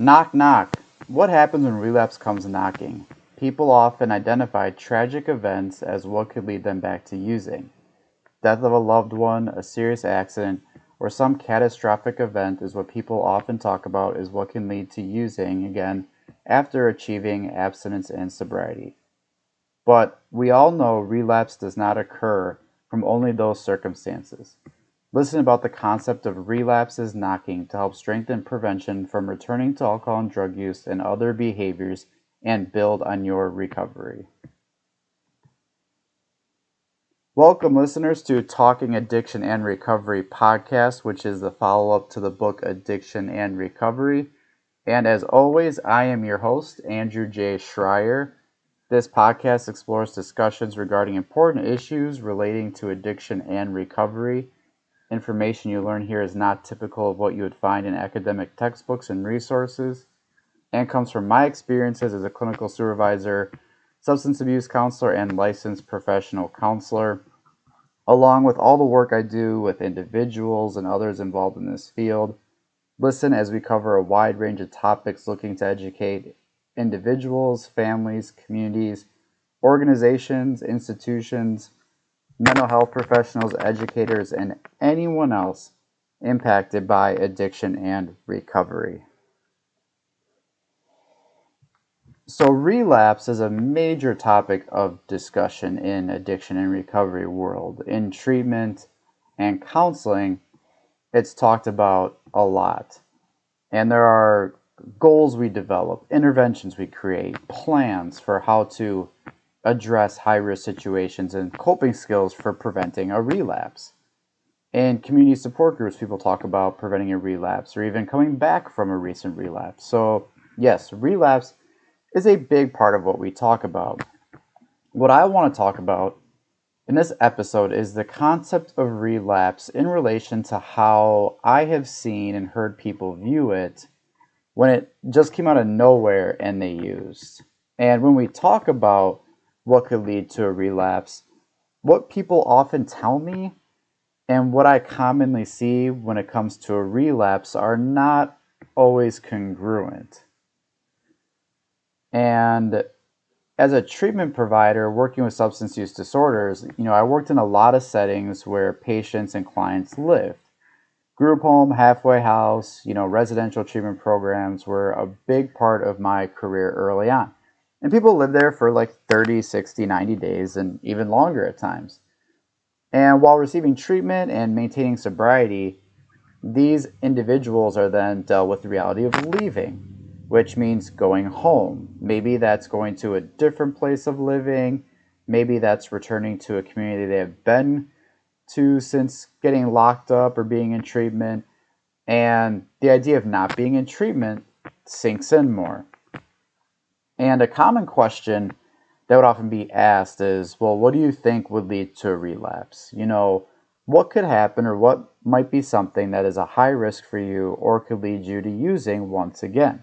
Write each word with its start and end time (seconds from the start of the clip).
Knock, 0.00 0.32
knock. 0.32 0.76
What 1.08 1.28
happens 1.28 1.64
when 1.64 1.76
relapse 1.76 2.16
comes 2.16 2.46
knocking? 2.46 3.04
People 3.36 3.68
often 3.68 4.12
identify 4.12 4.70
tragic 4.70 5.28
events 5.28 5.82
as 5.82 6.06
what 6.06 6.28
could 6.30 6.46
lead 6.46 6.62
them 6.62 6.78
back 6.78 7.04
to 7.06 7.16
using. 7.16 7.70
Death 8.40 8.62
of 8.62 8.70
a 8.70 8.78
loved 8.78 9.12
one, 9.12 9.48
a 9.48 9.60
serious 9.60 10.04
accident, 10.04 10.62
or 11.00 11.10
some 11.10 11.34
catastrophic 11.34 12.20
event 12.20 12.62
is 12.62 12.76
what 12.76 12.86
people 12.86 13.20
often 13.20 13.58
talk 13.58 13.86
about 13.86 14.16
as 14.16 14.30
what 14.30 14.50
can 14.50 14.68
lead 14.68 14.88
to 14.92 15.02
using 15.02 15.66
again 15.66 16.06
after 16.46 16.86
achieving 16.86 17.50
abstinence 17.50 18.08
and 18.08 18.32
sobriety. 18.32 18.94
But 19.84 20.22
we 20.30 20.48
all 20.52 20.70
know 20.70 21.00
relapse 21.00 21.56
does 21.56 21.76
not 21.76 21.98
occur 21.98 22.56
from 22.88 23.02
only 23.02 23.32
those 23.32 23.58
circumstances. 23.64 24.54
Listen 25.10 25.40
about 25.40 25.62
the 25.62 25.70
concept 25.70 26.26
of 26.26 26.48
relapses 26.48 27.14
knocking 27.14 27.66
to 27.68 27.78
help 27.78 27.94
strengthen 27.94 28.42
prevention 28.42 29.06
from 29.06 29.30
returning 29.30 29.74
to 29.74 29.84
alcohol 29.84 30.20
and 30.20 30.30
drug 30.30 30.54
use 30.54 30.86
and 30.86 31.00
other 31.00 31.32
behaviors 31.32 32.04
and 32.42 32.70
build 32.70 33.00
on 33.00 33.24
your 33.24 33.48
recovery. 33.48 34.26
Welcome, 37.34 37.74
listeners, 37.74 38.22
to 38.24 38.42
Talking 38.42 38.94
Addiction 38.94 39.42
and 39.42 39.64
Recovery 39.64 40.22
podcast, 40.22 41.04
which 41.04 41.24
is 41.24 41.40
the 41.40 41.52
follow 41.52 41.96
up 41.96 42.10
to 42.10 42.20
the 42.20 42.30
book 42.30 42.60
Addiction 42.62 43.30
and 43.30 43.56
Recovery. 43.56 44.28
And 44.84 45.06
as 45.06 45.24
always, 45.24 45.78
I 45.86 46.04
am 46.04 46.22
your 46.22 46.38
host, 46.38 46.82
Andrew 46.86 47.26
J. 47.26 47.56
Schreier. 47.56 48.32
This 48.90 49.08
podcast 49.08 49.70
explores 49.70 50.14
discussions 50.14 50.76
regarding 50.76 51.14
important 51.14 51.66
issues 51.66 52.20
relating 52.20 52.74
to 52.74 52.90
addiction 52.90 53.40
and 53.40 53.72
recovery 53.72 54.50
Information 55.10 55.70
you 55.70 55.82
learn 55.82 56.06
here 56.06 56.20
is 56.20 56.36
not 56.36 56.64
typical 56.64 57.10
of 57.10 57.18
what 57.18 57.34
you 57.34 57.42
would 57.42 57.54
find 57.54 57.86
in 57.86 57.94
academic 57.94 58.54
textbooks 58.56 59.08
and 59.08 59.26
resources, 59.26 60.06
and 60.72 60.88
comes 60.88 61.10
from 61.10 61.26
my 61.26 61.46
experiences 61.46 62.12
as 62.12 62.24
a 62.24 62.30
clinical 62.30 62.68
supervisor, 62.68 63.50
substance 64.00 64.40
abuse 64.40 64.68
counselor, 64.68 65.12
and 65.12 65.34
licensed 65.34 65.86
professional 65.86 66.50
counselor, 66.50 67.22
along 68.06 68.44
with 68.44 68.58
all 68.58 68.76
the 68.76 68.84
work 68.84 69.12
I 69.12 69.22
do 69.22 69.60
with 69.60 69.80
individuals 69.80 70.76
and 70.76 70.86
others 70.86 71.20
involved 71.20 71.56
in 71.56 71.70
this 71.70 71.88
field. 71.88 72.36
Listen 72.98 73.32
as 73.32 73.50
we 73.50 73.60
cover 73.60 73.96
a 73.96 74.02
wide 74.02 74.38
range 74.38 74.60
of 74.60 74.70
topics 74.70 75.26
looking 75.26 75.56
to 75.56 75.64
educate 75.64 76.36
individuals, 76.76 77.66
families, 77.66 78.30
communities, 78.30 79.06
organizations, 79.62 80.62
institutions, 80.62 81.70
mental 82.38 82.68
health 82.68 82.90
professionals, 82.90 83.54
educators, 83.58 84.32
and 84.32 84.56
anyone 84.80 85.32
else 85.32 85.72
impacted 86.20 86.86
by 86.86 87.12
addiction 87.12 87.76
and 87.76 88.16
recovery. 88.26 89.02
So, 92.26 92.48
relapse 92.50 93.28
is 93.28 93.40
a 93.40 93.48
major 93.48 94.14
topic 94.14 94.66
of 94.70 94.98
discussion 95.06 95.78
in 95.78 96.10
addiction 96.10 96.58
and 96.58 96.70
recovery 96.70 97.26
world. 97.26 97.82
In 97.86 98.10
treatment 98.10 98.86
and 99.38 99.62
counseling, 99.62 100.40
it's 101.14 101.32
talked 101.32 101.66
about 101.66 102.18
a 102.34 102.44
lot. 102.44 103.00
And 103.72 103.90
there 103.90 104.04
are 104.04 104.54
goals 104.98 105.36
we 105.36 105.48
develop, 105.48 106.06
interventions 106.10 106.76
we 106.76 106.86
create, 106.86 107.48
plans 107.48 108.20
for 108.20 108.40
how 108.40 108.64
to 108.64 109.08
address 109.68 110.18
high 110.18 110.36
risk 110.36 110.64
situations 110.64 111.34
and 111.34 111.56
coping 111.58 111.92
skills 111.92 112.32
for 112.32 112.52
preventing 112.52 113.10
a 113.10 113.20
relapse. 113.20 113.92
In 114.72 114.98
community 114.98 115.34
support 115.34 115.76
groups, 115.76 115.96
people 115.96 116.18
talk 116.18 116.44
about 116.44 116.78
preventing 116.78 117.12
a 117.12 117.18
relapse 117.18 117.76
or 117.76 117.84
even 117.84 118.06
coming 118.06 118.36
back 118.36 118.74
from 118.74 118.90
a 118.90 118.96
recent 118.96 119.36
relapse. 119.36 119.84
So, 119.84 120.28
yes, 120.58 120.92
relapse 120.92 121.54
is 122.14 122.26
a 122.26 122.36
big 122.36 122.72
part 122.72 122.94
of 122.94 123.04
what 123.04 123.18
we 123.18 123.30
talk 123.30 123.64
about. 123.64 124.02
What 124.92 125.10
I 125.10 125.24
want 125.24 125.52
to 125.52 125.56
talk 125.56 125.78
about 125.78 126.18
in 126.86 126.94
this 126.94 127.12
episode 127.20 127.72
is 127.72 127.92
the 127.92 128.04
concept 128.04 128.72
of 128.76 128.90
relapse 128.90 129.68
in 129.68 129.86
relation 129.86 130.42
to 130.44 130.58
how 130.58 131.36
I 131.44 131.66
have 131.66 131.88
seen 131.88 132.34
and 132.34 132.48
heard 132.48 132.78
people 132.78 133.14
view 133.16 133.50
it 133.50 133.86
when 134.54 134.70
it 134.70 134.94
just 135.10 135.32
came 135.32 135.46
out 135.46 135.58
of 135.58 135.66
nowhere 135.66 136.36
and 136.40 136.60
they 136.60 136.72
used. 136.72 137.42
And 137.78 138.02
when 138.02 138.14
we 138.14 138.26
talk 138.26 138.68
about 138.68 139.22
what 139.68 139.84
could 139.84 140.06
lead 140.06 140.30
to 140.30 140.44
a 140.44 140.50
relapse. 140.50 141.24
What 141.82 142.08
people 142.08 142.42
often 142.44 142.86
tell 142.86 143.18
me 143.18 143.52
and 144.26 144.50
what 144.52 144.64
I 144.64 144.78
commonly 144.78 145.44
see 145.44 145.90
when 145.90 146.16
it 146.16 146.26
comes 146.26 146.56
to 146.58 146.74
a 146.74 146.82
relapse 146.82 147.54
are 147.54 147.76
not 147.76 148.38
always 148.74 149.20
congruent. 149.20 150.24
And 152.12 152.82
as 153.58 153.74
a 153.74 153.82
treatment 153.82 154.34
provider 154.34 154.90
working 154.90 155.24
with 155.24 155.34
substance 155.34 155.76
use 155.76 155.92
disorders, 155.92 156.66
you 156.78 156.84
know, 156.84 156.94
I 156.94 157.02
worked 157.02 157.28
in 157.28 157.36
a 157.36 157.44
lot 157.44 157.74
of 157.74 157.82
settings 157.82 158.46
where 158.46 158.72
patients 158.72 159.34
and 159.34 159.44
clients 159.44 159.98
lived. 159.98 160.38
Group 161.14 161.42
home, 161.42 161.72
halfway 161.72 162.22
house, 162.22 162.80
you 162.86 162.94
know, 162.94 163.04
residential 163.04 163.64
treatment 163.64 164.00
programs 164.00 164.66
were 164.66 164.92
a 164.92 165.06
big 165.06 165.52
part 165.52 165.86
of 165.86 166.00
my 166.00 166.26
career 166.26 166.70
early 166.70 167.10
on. 167.10 167.34
And 167.80 167.92
people 167.92 168.16
live 168.16 168.32
there 168.32 168.50
for 168.50 168.72
like 168.72 168.92
30, 169.08 169.42
60, 169.42 169.86
90 169.86 170.16
days, 170.16 170.56
and 170.56 170.80
even 170.82 171.08
longer 171.08 171.46
at 171.46 171.58
times. 171.58 172.00
And 172.92 173.20
while 173.20 173.36
receiving 173.36 173.76
treatment 173.76 174.30
and 174.30 174.54
maintaining 174.54 174.96
sobriety, 174.96 175.80
these 176.42 176.88
individuals 177.02 177.76
are 177.76 177.88
then 177.88 178.22
dealt 178.22 178.48
with 178.48 178.62
the 178.62 178.68
reality 178.68 179.04
of 179.04 179.14
leaving, 179.26 179.84
which 180.28 180.56
means 180.56 180.90
going 180.90 181.26
home. 181.26 181.96
Maybe 182.00 182.36
that's 182.36 182.66
going 182.66 182.96
to 182.96 183.14
a 183.14 183.20
different 183.20 183.76
place 183.76 184.06
of 184.06 184.18
living. 184.18 184.84
Maybe 185.26 185.58
that's 185.58 185.92
returning 185.92 186.38
to 186.40 186.56
a 186.56 186.62
community 186.62 187.06
they 187.06 187.18
have 187.18 187.44
been 187.44 187.88
to 188.54 188.80
since 188.80 189.28
getting 189.42 189.72
locked 189.72 190.10
up 190.10 190.38
or 190.38 190.44
being 190.44 190.72
in 190.72 190.82
treatment. 190.82 191.44
And 192.06 192.66
the 192.80 192.90
idea 192.90 193.18
of 193.18 193.26
not 193.26 193.56
being 193.56 193.74
in 193.74 193.84
treatment 193.84 194.44
sinks 194.86 195.32
in 195.32 195.52
more. 195.52 195.84
And 197.18 197.42
a 197.42 197.48
common 197.48 197.86
question 197.86 198.52
that 199.08 199.16
would 199.16 199.24
often 199.24 199.48
be 199.48 199.70
asked 199.72 200.20
is, 200.20 200.56
well, 200.60 200.78
what 200.78 200.92
do 200.92 201.00
you 201.00 201.10
think 201.12 201.50
would 201.50 201.68
lead 201.68 201.96
to 201.96 202.10
a 202.10 202.16
relapse? 202.16 202.92
You 202.96 203.06
know, 203.06 203.46
what 203.86 204.10
could 204.10 204.24
happen 204.24 204.66
or 204.66 204.76
what 204.76 205.12
might 205.24 205.50
be 205.50 205.62
something 205.62 206.10
that 206.10 206.24
is 206.24 206.36
a 206.36 206.44
high 206.44 206.68
risk 206.68 207.04
for 207.08 207.18
you 207.18 207.50
or 207.52 207.80
could 207.80 208.02
lead 208.02 208.24
you 208.24 208.42
to 208.42 208.50
using 208.50 209.08
once 209.08 209.42
again? 209.42 209.82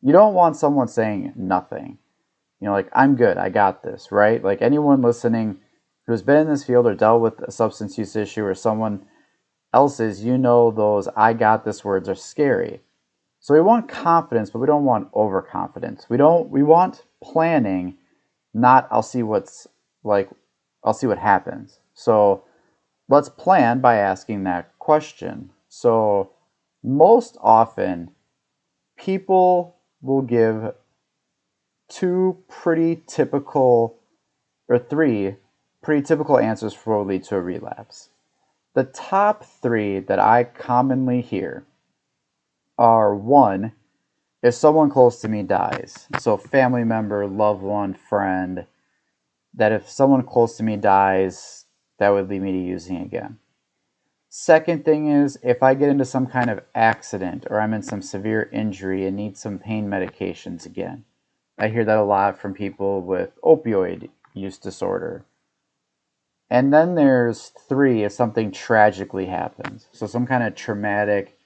You 0.00 0.12
don't 0.12 0.34
want 0.34 0.56
someone 0.56 0.88
saying 0.88 1.32
nothing. 1.36 1.98
You 2.60 2.66
know, 2.66 2.72
like, 2.72 2.88
I'm 2.92 3.16
good, 3.16 3.36
I 3.36 3.48
got 3.48 3.82
this, 3.82 4.12
right? 4.12 4.42
Like 4.42 4.62
anyone 4.62 5.02
listening 5.02 5.58
who's 6.06 6.22
been 6.22 6.36
in 6.36 6.48
this 6.48 6.64
field 6.64 6.86
or 6.86 6.94
dealt 6.94 7.20
with 7.20 7.40
a 7.40 7.50
substance 7.50 7.98
use 7.98 8.16
issue 8.16 8.44
or 8.44 8.54
someone 8.54 9.06
else's, 9.74 10.24
you 10.24 10.38
know, 10.38 10.70
those 10.70 11.08
I 11.16 11.32
got 11.32 11.64
this 11.64 11.84
words 11.84 12.08
are 12.08 12.14
scary. 12.14 12.80
So 13.42 13.54
we 13.54 13.62
want 13.62 13.88
confidence, 13.88 14.50
but 14.50 14.58
we 14.58 14.66
don't 14.66 14.84
want 14.84 15.08
overconfidence. 15.14 16.06
We 16.10 16.18
don't 16.18 16.50
we 16.50 16.62
want 16.62 17.04
planning, 17.22 17.96
not 18.52 18.86
I'll 18.90 19.02
see 19.02 19.22
what's 19.22 19.66
like 20.04 20.28
I'll 20.84 20.92
see 20.92 21.06
what 21.06 21.18
happens. 21.18 21.80
So 21.94 22.44
let's 23.08 23.30
plan 23.30 23.80
by 23.80 23.96
asking 23.96 24.44
that 24.44 24.78
question. 24.78 25.50
So 25.68 26.32
most 26.82 27.38
often 27.40 28.10
people 28.98 29.76
will 30.02 30.22
give 30.22 30.74
two 31.88 32.42
pretty 32.46 33.02
typical 33.06 33.98
or 34.68 34.78
three 34.78 35.36
pretty 35.82 36.02
typical 36.02 36.38
answers 36.38 36.74
for 36.74 36.90
what 36.90 36.98
will 36.98 37.14
lead 37.14 37.24
to 37.24 37.36
a 37.36 37.40
relapse. 37.40 38.10
The 38.74 38.84
top 38.84 39.44
three 39.44 39.98
that 40.00 40.18
I 40.18 40.44
commonly 40.44 41.22
hear 41.22 41.64
are 42.80 43.14
one, 43.14 43.72
if 44.42 44.54
someone 44.54 44.88
close 44.88 45.20
to 45.20 45.28
me 45.28 45.42
dies, 45.42 46.08
so 46.18 46.38
family 46.38 46.82
member, 46.82 47.26
loved 47.26 47.62
one, 47.62 47.92
friend, 47.92 48.64
that 49.54 49.70
if 49.70 49.88
someone 49.88 50.22
close 50.22 50.56
to 50.56 50.62
me 50.62 50.76
dies, 50.76 51.66
that 51.98 52.08
would 52.08 52.30
lead 52.30 52.40
me 52.40 52.52
to 52.52 52.58
using 52.58 52.96
again. 52.96 53.38
Second 54.30 54.84
thing 54.84 55.10
is 55.10 55.38
if 55.42 55.62
I 55.62 55.74
get 55.74 55.90
into 55.90 56.06
some 56.06 56.26
kind 56.26 56.48
of 56.48 56.62
accident 56.74 57.46
or 57.50 57.60
I'm 57.60 57.74
in 57.74 57.82
some 57.82 58.00
severe 58.00 58.48
injury 58.50 59.06
and 59.06 59.14
need 59.14 59.36
some 59.36 59.58
pain 59.58 59.88
medications 59.88 60.64
again. 60.64 61.04
I 61.58 61.68
hear 61.68 61.84
that 61.84 61.98
a 61.98 62.02
lot 62.02 62.38
from 62.38 62.54
people 62.54 63.02
with 63.02 63.38
opioid 63.42 64.08
use 64.32 64.56
disorder. 64.56 65.26
And 66.48 66.72
then 66.72 66.94
there's 66.94 67.52
three 67.68 68.04
if 68.04 68.12
something 68.12 68.50
tragically 68.52 69.26
happens. 69.26 69.88
So 69.92 70.06
some 70.06 70.26
kind 70.26 70.44
of 70.44 70.54
traumatic 70.54 71.36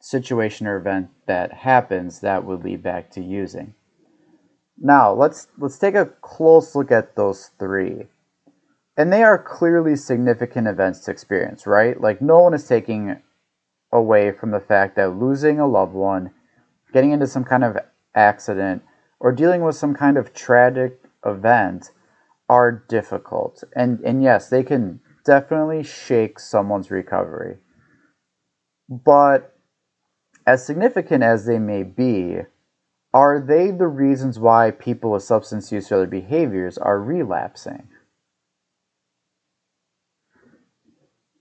situation 0.00 0.66
or 0.66 0.76
event 0.76 1.10
that 1.26 1.52
happens 1.52 2.20
that 2.20 2.44
would 2.44 2.64
lead 2.64 2.82
back 2.82 3.10
to 3.10 3.22
using. 3.22 3.74
Now, 4.80 5.12
let's 5.12 5.48
let's 5.58 5.78
take 5.78 5.94
a 5.94 6.06
close 6.22 6.74
look 6.74 6.92
at 6.92 7.16
those 7.16 7.50
three. 7.58 8.06
And 8.96 9.12
they 9.12 9.22
are 9.22 9.38
clearly 9.38 9.94
significant 9.96 10.66
events 10.66 11.00
to 11.00 11.10
experience, 11.10 11.66
right? 11.66 12.00
Like 12.00 12.20
no 12.20 12.40
one 12.40 12.54
is 12.54 12.66
taking 12.66 13.20
away 13.92 14.32
from 14.32 14.50
the 14.50 14.60
fact 14.60 14.96
that 14.96 15.16
losing 15.16 15.60
a 15.60 15.66
loved 15.66 15.94
one 15.94 16.32
getting 16.92 17.12
into 17.12 17.26
some 17.26 17.44
kind 17.44 17.64
of 17.64 17.76
accident, 18.14 18.82
or 19.20 19.32
dealing 19.32 19.62
with 19.62 19.76
some 19.76 19.94
kind 19.94 20.16
of 20.16 20.32
tragic 20.32 21.00
event 21.24 21.90
are 22.48 22.84
difficult. 22.88 23.62
And, 23.74 24.00
and 24.00 24.22
yes, 24.22 24.48
they 24.48 24.62
can 24.62 25.00
definitely 25.24 25.82
shake 25.82 26.38
someone's 26.38 26.90
recovery. 26.90 27.58
But 28.88 29.54
as 30.48 30.64
significant 30.64 31.22
as 31.22 31.44
they 31.44 31.58
may 31.58 31.82
be, 31.82 32.38
are 33.12 33.38
they 33.38 33.70
the 33.70 33.86
reasons 33.86 34.38
why 34.38 34.70
people 34.70 35.10
with 35.10 35.22
substance 35.22 35.70
use 35.70 35.92
or 35.92 35.96
other 35.96 36.06
behaviors 36.06 36.78
are 36.78 36.98
relapsing? 36.98 37.86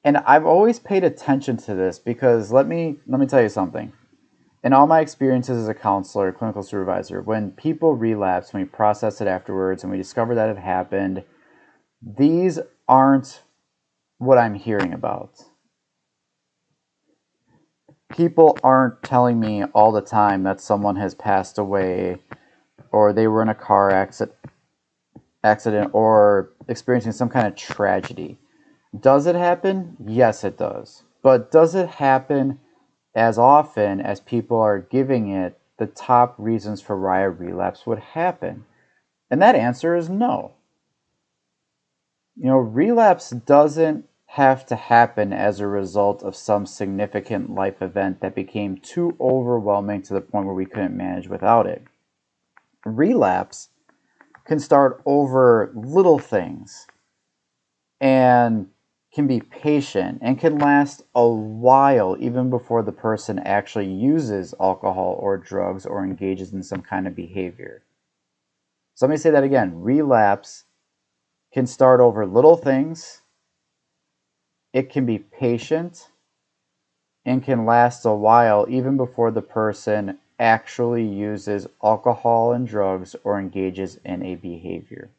And 0.03 0.17
I've 0.17 0.45
always 0.45 0.79
paid 0.79 1.05
attention 1.05 1.55
to 1.55 1.73
this 1.73 1.99
because 1.99 2.51
let 2.51 2.67
me 2.67 2.97
let 3.07 3.21
me 3.21 3.25
tell 3.25 3.41
you 3.41 3.47
something. 3.47 3.93
In 4.61 4.73
all 4.73 4.87
my 4.87 4.99
experiences 4.99 5.63
as 5.63 5.69
a 5.69 5.73
counselor, 5.73 6.33
clinical 6.33 6.61
supervisor, 6.61 7.21
when 7.21 7.51
people 7.51 7.95
relapse, 7.95 8.51
when 8.51 8.63
we 8.63 8.67
process 8.67 9.21
it 9.21 9.27
afterwards 9.29 9.83
and 9.83 9.91
we 9.91 9.97
discover 9.97 10.35
that 10.35 10.49
it 10.49 10.57
happened, 10.57 11.23
these 12.01 12.59
aren't 12.89 13.41
what 14.17 14.37
I'm 14.37 14.55
hearing 14.55 14.91
about. 14.91 15.45
People 18.09 18.57
aren't 18.63 19.03
telling 19.03 19.39
me 19.39 19.63
all 19.65 19.91
the 19.91 20.01
time 20.01 20.43
that 20.43 20.61
someone 20.61 20.95
has 20.95 21.13
passed 21.13 21.57
away 21.57 22.17
or 22.91 23.11
they 23.11 23.27
were 23.27 23.41
in 23.41 23.49
a 23.49 23.55
car 23.55 23.91
accident 23.91 24.35
accident 25.43 25.91
or 25.93 26.51
experiencing 26.67 27.11
some 27.11 27.29
kind 27.29 27.47
of 27.47 27.55
tragedy. 27.55 28.37
Does 28.99 29.27
it 29.27 29.35
happen? 29.35 29.95
Yes, 30.05 30.43
it 30.43 30.57
does. 30.57 31.03
But 31.21 31.51
does 31.51 31.75
it 31.75 31.87
happen 31.87 32.59
as 33.15 33.37
often 33.37 34.01
as 34.01 34.19
people 34.19 34.59
are 34.59 34.79
giving 34.79 35.29
it 35.29 35.59
the 35.77 35.87
top 35.87 36.35
reasons 36.37 36.81
for 36.81 36.99
why 36.99 37.21
a 37.21 37.29
relapse 37.29 37.85
would 37.85 37.99
happen? 37.99 38.65
And 39.29 39.41
that 39.41 39.55
answer 39.55 39.95
is 39.95 40.09
no. 40.09 40.53
You 42.35 42.47
know, 42.47 42.57
relapse 42.57 43.29
doesn't 43.29 44.05
have 44.27 44.65
to 44.65 44.75
happen 44.75 45.33
as 45.33 45.59
a 45.59 45.67
result 45.67 46.21
of 46.21 46.35
some 46.35 46.65
significant 46.65 47.49
life 47.49 47.81
event 47.81 48.21
that 48.21 48.35
became 48.35 48.77
too 48.77 49.15
overwhelming 49.19 50.01
to 50.03 50.13
the 50.13 50.21
point 50.21 50.45
where 50.45 50.55
we 50.55 50.65
couldn't 50.65 50.95
manage 50.95 51.27
without 51.27 51.65
it. 51.65 51.83
Relapse 52.85 53.69
can 54.45 54.59
start 54.59 55.01
over 55.05 55.71
little 55.73 56.19
things 56.19 56.87
and 57.99 58.67
can 59.13 59.27
be 59.27 59.39
patient 59.39 60.19
and 60.21 60.39
can 60.39 60.59
last 60.59 61.03
a 61.15 61.27
while 61.27 62.15
even 62.19 62.49
before 62.49 62.83
the 62.83 62.91
person 62.91 63.39
actually 63.39 63.91
uses 63.91 64.53
alcohol 64.59 65.17
or 65.19 65.37
drugs 65.37 65.85
or 65.85 66.03
engages 66.03 66.53
in 66.53 66.61
some 66.61 66.81
kind 66.81 67.07
of 67.07 67.15
behavior. 67.15 67.83
So 68.93 69.05
let 69.05 69.11
me 69.11 69.17
say 69.17 69.31
that 69.31 69.43
again. 69.43 69.81
Relapse 69.81 70.65
can 71.53 71.65
start 71.65 71.99
over 71.99 72.25
little 72.25 72.57
things, 72.57 73.21
it 74.77 74.89
can 74.89 75.05
be 75.05 75.19
patient, 75.19 76.09
and 77.25 77.43
can 77.43 77.65
last 77.65 78.05
a 78.05 78.13
while 78.13 78.65
even 78.69 78.97
before 78.97 79.31
the 79.31 79.41
person 79.41 80.17
actually 80.39 81.05
uses 81.05 81.67
alcohol 81.83 82.53
and 82.53 82.67
drugs 82.67 83.15
or 83.23 83.39
engages 83.39 83.99
in 84.05 84.23
a 84.23 84.35
behavior 84.35 85.09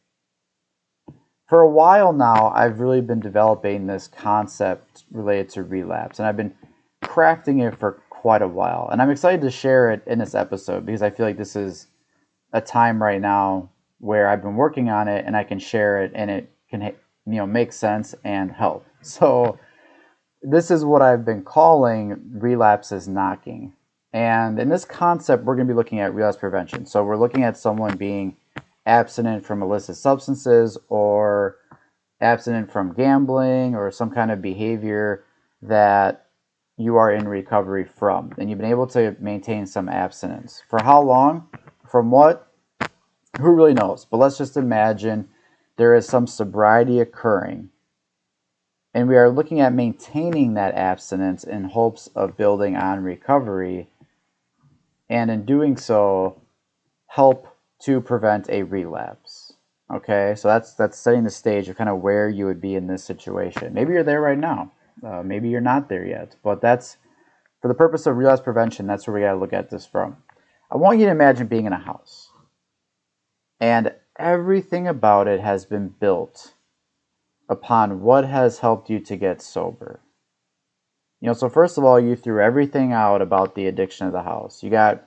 for 1.49 1.62
a 1.62 1.70
while 1.70 2.12
now, 2.12 2.52
I've 2.55 2.78
really 2.78 3.00
been 3.00 3.20
developing 3.20 3.87
this 3.87 4.06
concept 4.06 5.05
related 5.10 5.49
to 5.50 5.62
relapse, 5.62 6.19
and 6.19 6.28
I've 6.28 6.37
been 6.37 6.54
crafting 7.02 7.66
it 7.66 7.78
for 7.78 8.02
quite 8.11 8.43
a 8.43 8.49
while. 8.49 8.88
And 8.93 9.00
I'm 9.00 9.11
excited 9.11 9.40
to 9.40 9.50
share 9.50 9.90
it 9.90 10.02
in 10.06 10.19
this 10.19 10.34
episode 10.34 10.84
because 10.84 11.02
I 11.02 11.11
feel 11.11 11.25
like 11.25 11.38
this 11.38 11.56
is 11.56 11.87
a 12.52 12.61
time 12.61 13.02
right 13.02 13.20
now 13.20 13.70
where 13.99 14.28
I've 14.28 14.43
been 14.43 14.56
working 14.56 14.90
on 14.90 15.08
it 15.08 15.25
and 15.26 15.37
I 15.37 15.44
can 15.44 15.58
share 15.58 16.02
it 16.02 16.12
and 16.14 16.31
it 16.31 16.52
can 16.70 16.82
you 16.82 16.93
know 17.26 17.46
make 17.46 17.72
sense 17.72 18.14
and 18.25 18.52
help. 18.52 18.84
So 19.02 19.58
this 20.42 20.70
is 20.70 20.84
what 20.84 21.02
I've 21.02 21.24
been 21.24 21.42
calling 21.42 22.20
relapses 22.32 23.08
knocking. 23.08 23.74
And 24.12 24.58
in 24.58 24.68
this 24.68 24.84
concept, 24.84 25.44
we're 25.44 25.54
going 25.54 25.66
to 25.66 25.72
be 25.72 25.76
looking 25.76 26.00
at 26.00 26.14
relapse 26.14 26.38
prevention. 26.38 26.86
So 26.86 27.04
we're 27.04 27.16
looking 27.16 27.44
at 27.44 27.56
someone 27.56 27.96
being 27.96 28.36
abstinent 28.86 29.44
from 29.44 29.62
illicit 29.62 29.96
substances 29.96 30.78
or 30.88 31.56
abstinent 32.20 32.72
from 32.72 32.94
gambling 32.94 33.74
or 33.74 33.90
some 33.90 34.10
kind 34.10 34.30
of 34.30 34.40
behavior 34.40 35.24
that 35.62 36.26
you 36.76 36.96
are 36.96 37.12
in 37.12 37.28
recovery 37.28 37.84
from. 37.84 38.32
And 38.38 38.48
you've 38.48 38.58
been 38.58 38.70
able 38.70 38.86
to 38.88 39.16
maintain 39.20 39.66
some 39.66 39.88
abstinence. 39.88 40.62
For 40.68 40.82
how 40.82 41.02
long? 41.02 41.48
From 41.86 42.10
what? 42.10 42.50
Who 43.40 43.50
really 43.52 43.74
knows? 43.74 44.04
But 44.04 44.18
let's 44.18 44.38
just 44.38 44.56
imagine 44.56 45.28
there 45.76 45.94
is 45.94 46.06
some 46.06 46.26
sobriety 46.26 47.00
occurring. 47.00 47.70
And 48.98 49.08
we 49.08 49.16
are 49.16 49.30
looking 49.30 49.60
at 49.60 49.72
maintaining 49.72 50.54
that 50.54 50.74
abstinence 50.74 51.44
in 51.44 51.62
hopes 51.62 52.08
of 52.16 52.36
building 52.36 52.74
on 52.74 53.04
recovery. 53.04 53.86
And 55.08 55.30
in 55.30 55.44
doing 55.44 55.76
so, 55.76 56.42
help 57.06 57.46
to 57.82 58.00
prevent 58.00 58.50
a 58.50 58.64
relapse. 58.64 59.52
Okay, 59.88 60.34
so 60.36 60.48
that's 60.48 60.74
that's 60.74 60.98
setting 60.98 61.22
the 61.22 61.30
stage 61.30 61.68
of 61.68 61.76
kind 61.76 61.88
of 61.88 62.00
where 62.00 62.28
you 62.28 62.46
would 62.46 62.60
be 62.60 62.74
in 62.74 62.88
this 62.88 63.04
situation. 63.04 63.72
Maybe 63.72 63.92
you're 63.92 64.02
there 64.02 64.20
right 64.20 64.36
now. 64.36 64.72
Uh, 65.06 65.22
maybe 65.22 65.48
you're 65.48 65.60
not 65.60 65.88
there 65.88 66.04
yet, 66.04 66.34
but 66.42 66.60
that's 66.60 66.96
for 67.62 67.68
the 67.68 67.74
purpose 67.74 68.04
of 68.04 68.16
relapse 68.16 68.42
prevention. 68.42 68.88
That's 68.88 69.06
where 69.06 69.14
we 69.14 69.20
got 69.20 69.34
to 69.34 69.38
look 69.38 69.52
at 69.52 69.70
this 69.70 69.86
from. 69.86 70.16
I 70.72 70.76
want 70.76 70.98
you 70.98 71.04
to 71.04 71.12
imagine 71.12 71.46
being 71.46 71.66
in 71.66 71.72
a 71.72 71.78
house, 71.78 72.32
and 73.60 73.94
everything 74.18 74.88
about 74.88 75.28
it 75.28 75.38
has 75.38 75.66
been 75.66 75.86
built 75.86 76.54
upon 77.48 78.02
what 78.02 78.24
has 78.24 78.58
helped 78.58 78.90
you 78.90 79.00
to 79.00 79.16
get 79.16 79.40
sober. 79.40 80.00
You 81.20 81.26
know, 81.26 81.32
so 81.32 81.48
first 81.48 81.78
of 81.78 81.84
all, 81.84 81.98
you 81.98 82.14
threw 82.14 82.42
everything 82.42 82.92
out 82.92 83.20
about 83.22 83.54
the 83.54 83.66
addiction 83.66 84.06
of 84.06 84.12
the 84.12 84.22
house. 84.22 84.62
You 84.62 84.70
got 84.70 85.04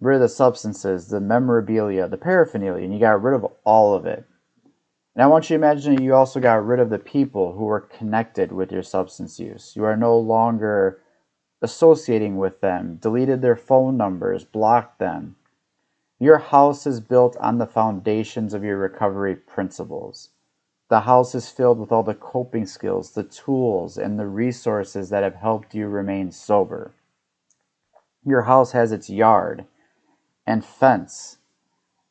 rid 0.00 0.16
of 0.16 0.22
the 0.22 0.28
substances, 0.28 1.08
the 1.08 1.20
memorabilia, 1.20 2.08
the 2.08 2.16
paraphernalia, 2.16 2.84
and 2.84 2.94
you 2.94 3.00
got 3.00 3.22
rid 3.22 3.34
of 3.34 3.46
all 3.64 3.94
of 3.94 4.06
it. 4.06 4.24
And 5.14 5.22
I 5.22 5.26
want 5.26 5.50
you 5.50 5.58
to 5.58 5.62
imagine 5.62 5.96
that 5.96 6.02
you 6.02 6.14
also 6.14 6.40
got 6.40 6.64
rid 6.64 6.80
of 6.80 6.88
the 6.88 6.98
people 6.98 7.52
who 7.52 7.64
were 7.64 7.80
connected 7.80 8.52
with 8.52 8.72
your 8.72 8.82
substance 8.82 9.38
use. 9.38 9.74
You 9.76 9.84
are 9.84 9.96
no 9.96 10.16
longer 10.16 11.02
associating 11.60 12.38
with 12.38 12.60
them, 12.60 12.96
deleted 12.96 13.42
their 13.42 13.56
phone 13.56 13.96
numbers, 13.96 14.44
blocked 14.44 14.98
them. 14.98 15.36
Your 16.18 16.38
house 16.38 16.86
is 16.86 17.00
built 17.00 17.36
on 17.38 17.58
the 17.58 17.66
foundations 17.66 18.54
of 18.54 18.64
your 18.64 18.78
recovery 18.78 19.36
principles. 19.36 20.30
The 20.90 21.02
house 21.02 21.36
is 21.36 21.48
filled 21.48 21.78
with 21.78 21.92
all 21.92 22.02
the 22.02 22.14
coping 22.14 22.66
skills, 22.66 23.12
the 23.12 23.22
tools, 23.22 23.96
and 23.96 24.18
the 24.18 24.26
resources 24.26 25.08
that 25.10 25.22
have 25.22 25.36
helped 25.36 25.72
you 25.72 25.86
remain 25.86 26.32
sober. 26.32 26.90
Your 28.24 28.42
house 28.42 28.72
has 28.72 28.90
its 28.90 29.08
yard, 29.08 29.66
and 30.48 30.64
fence 30.64 31.38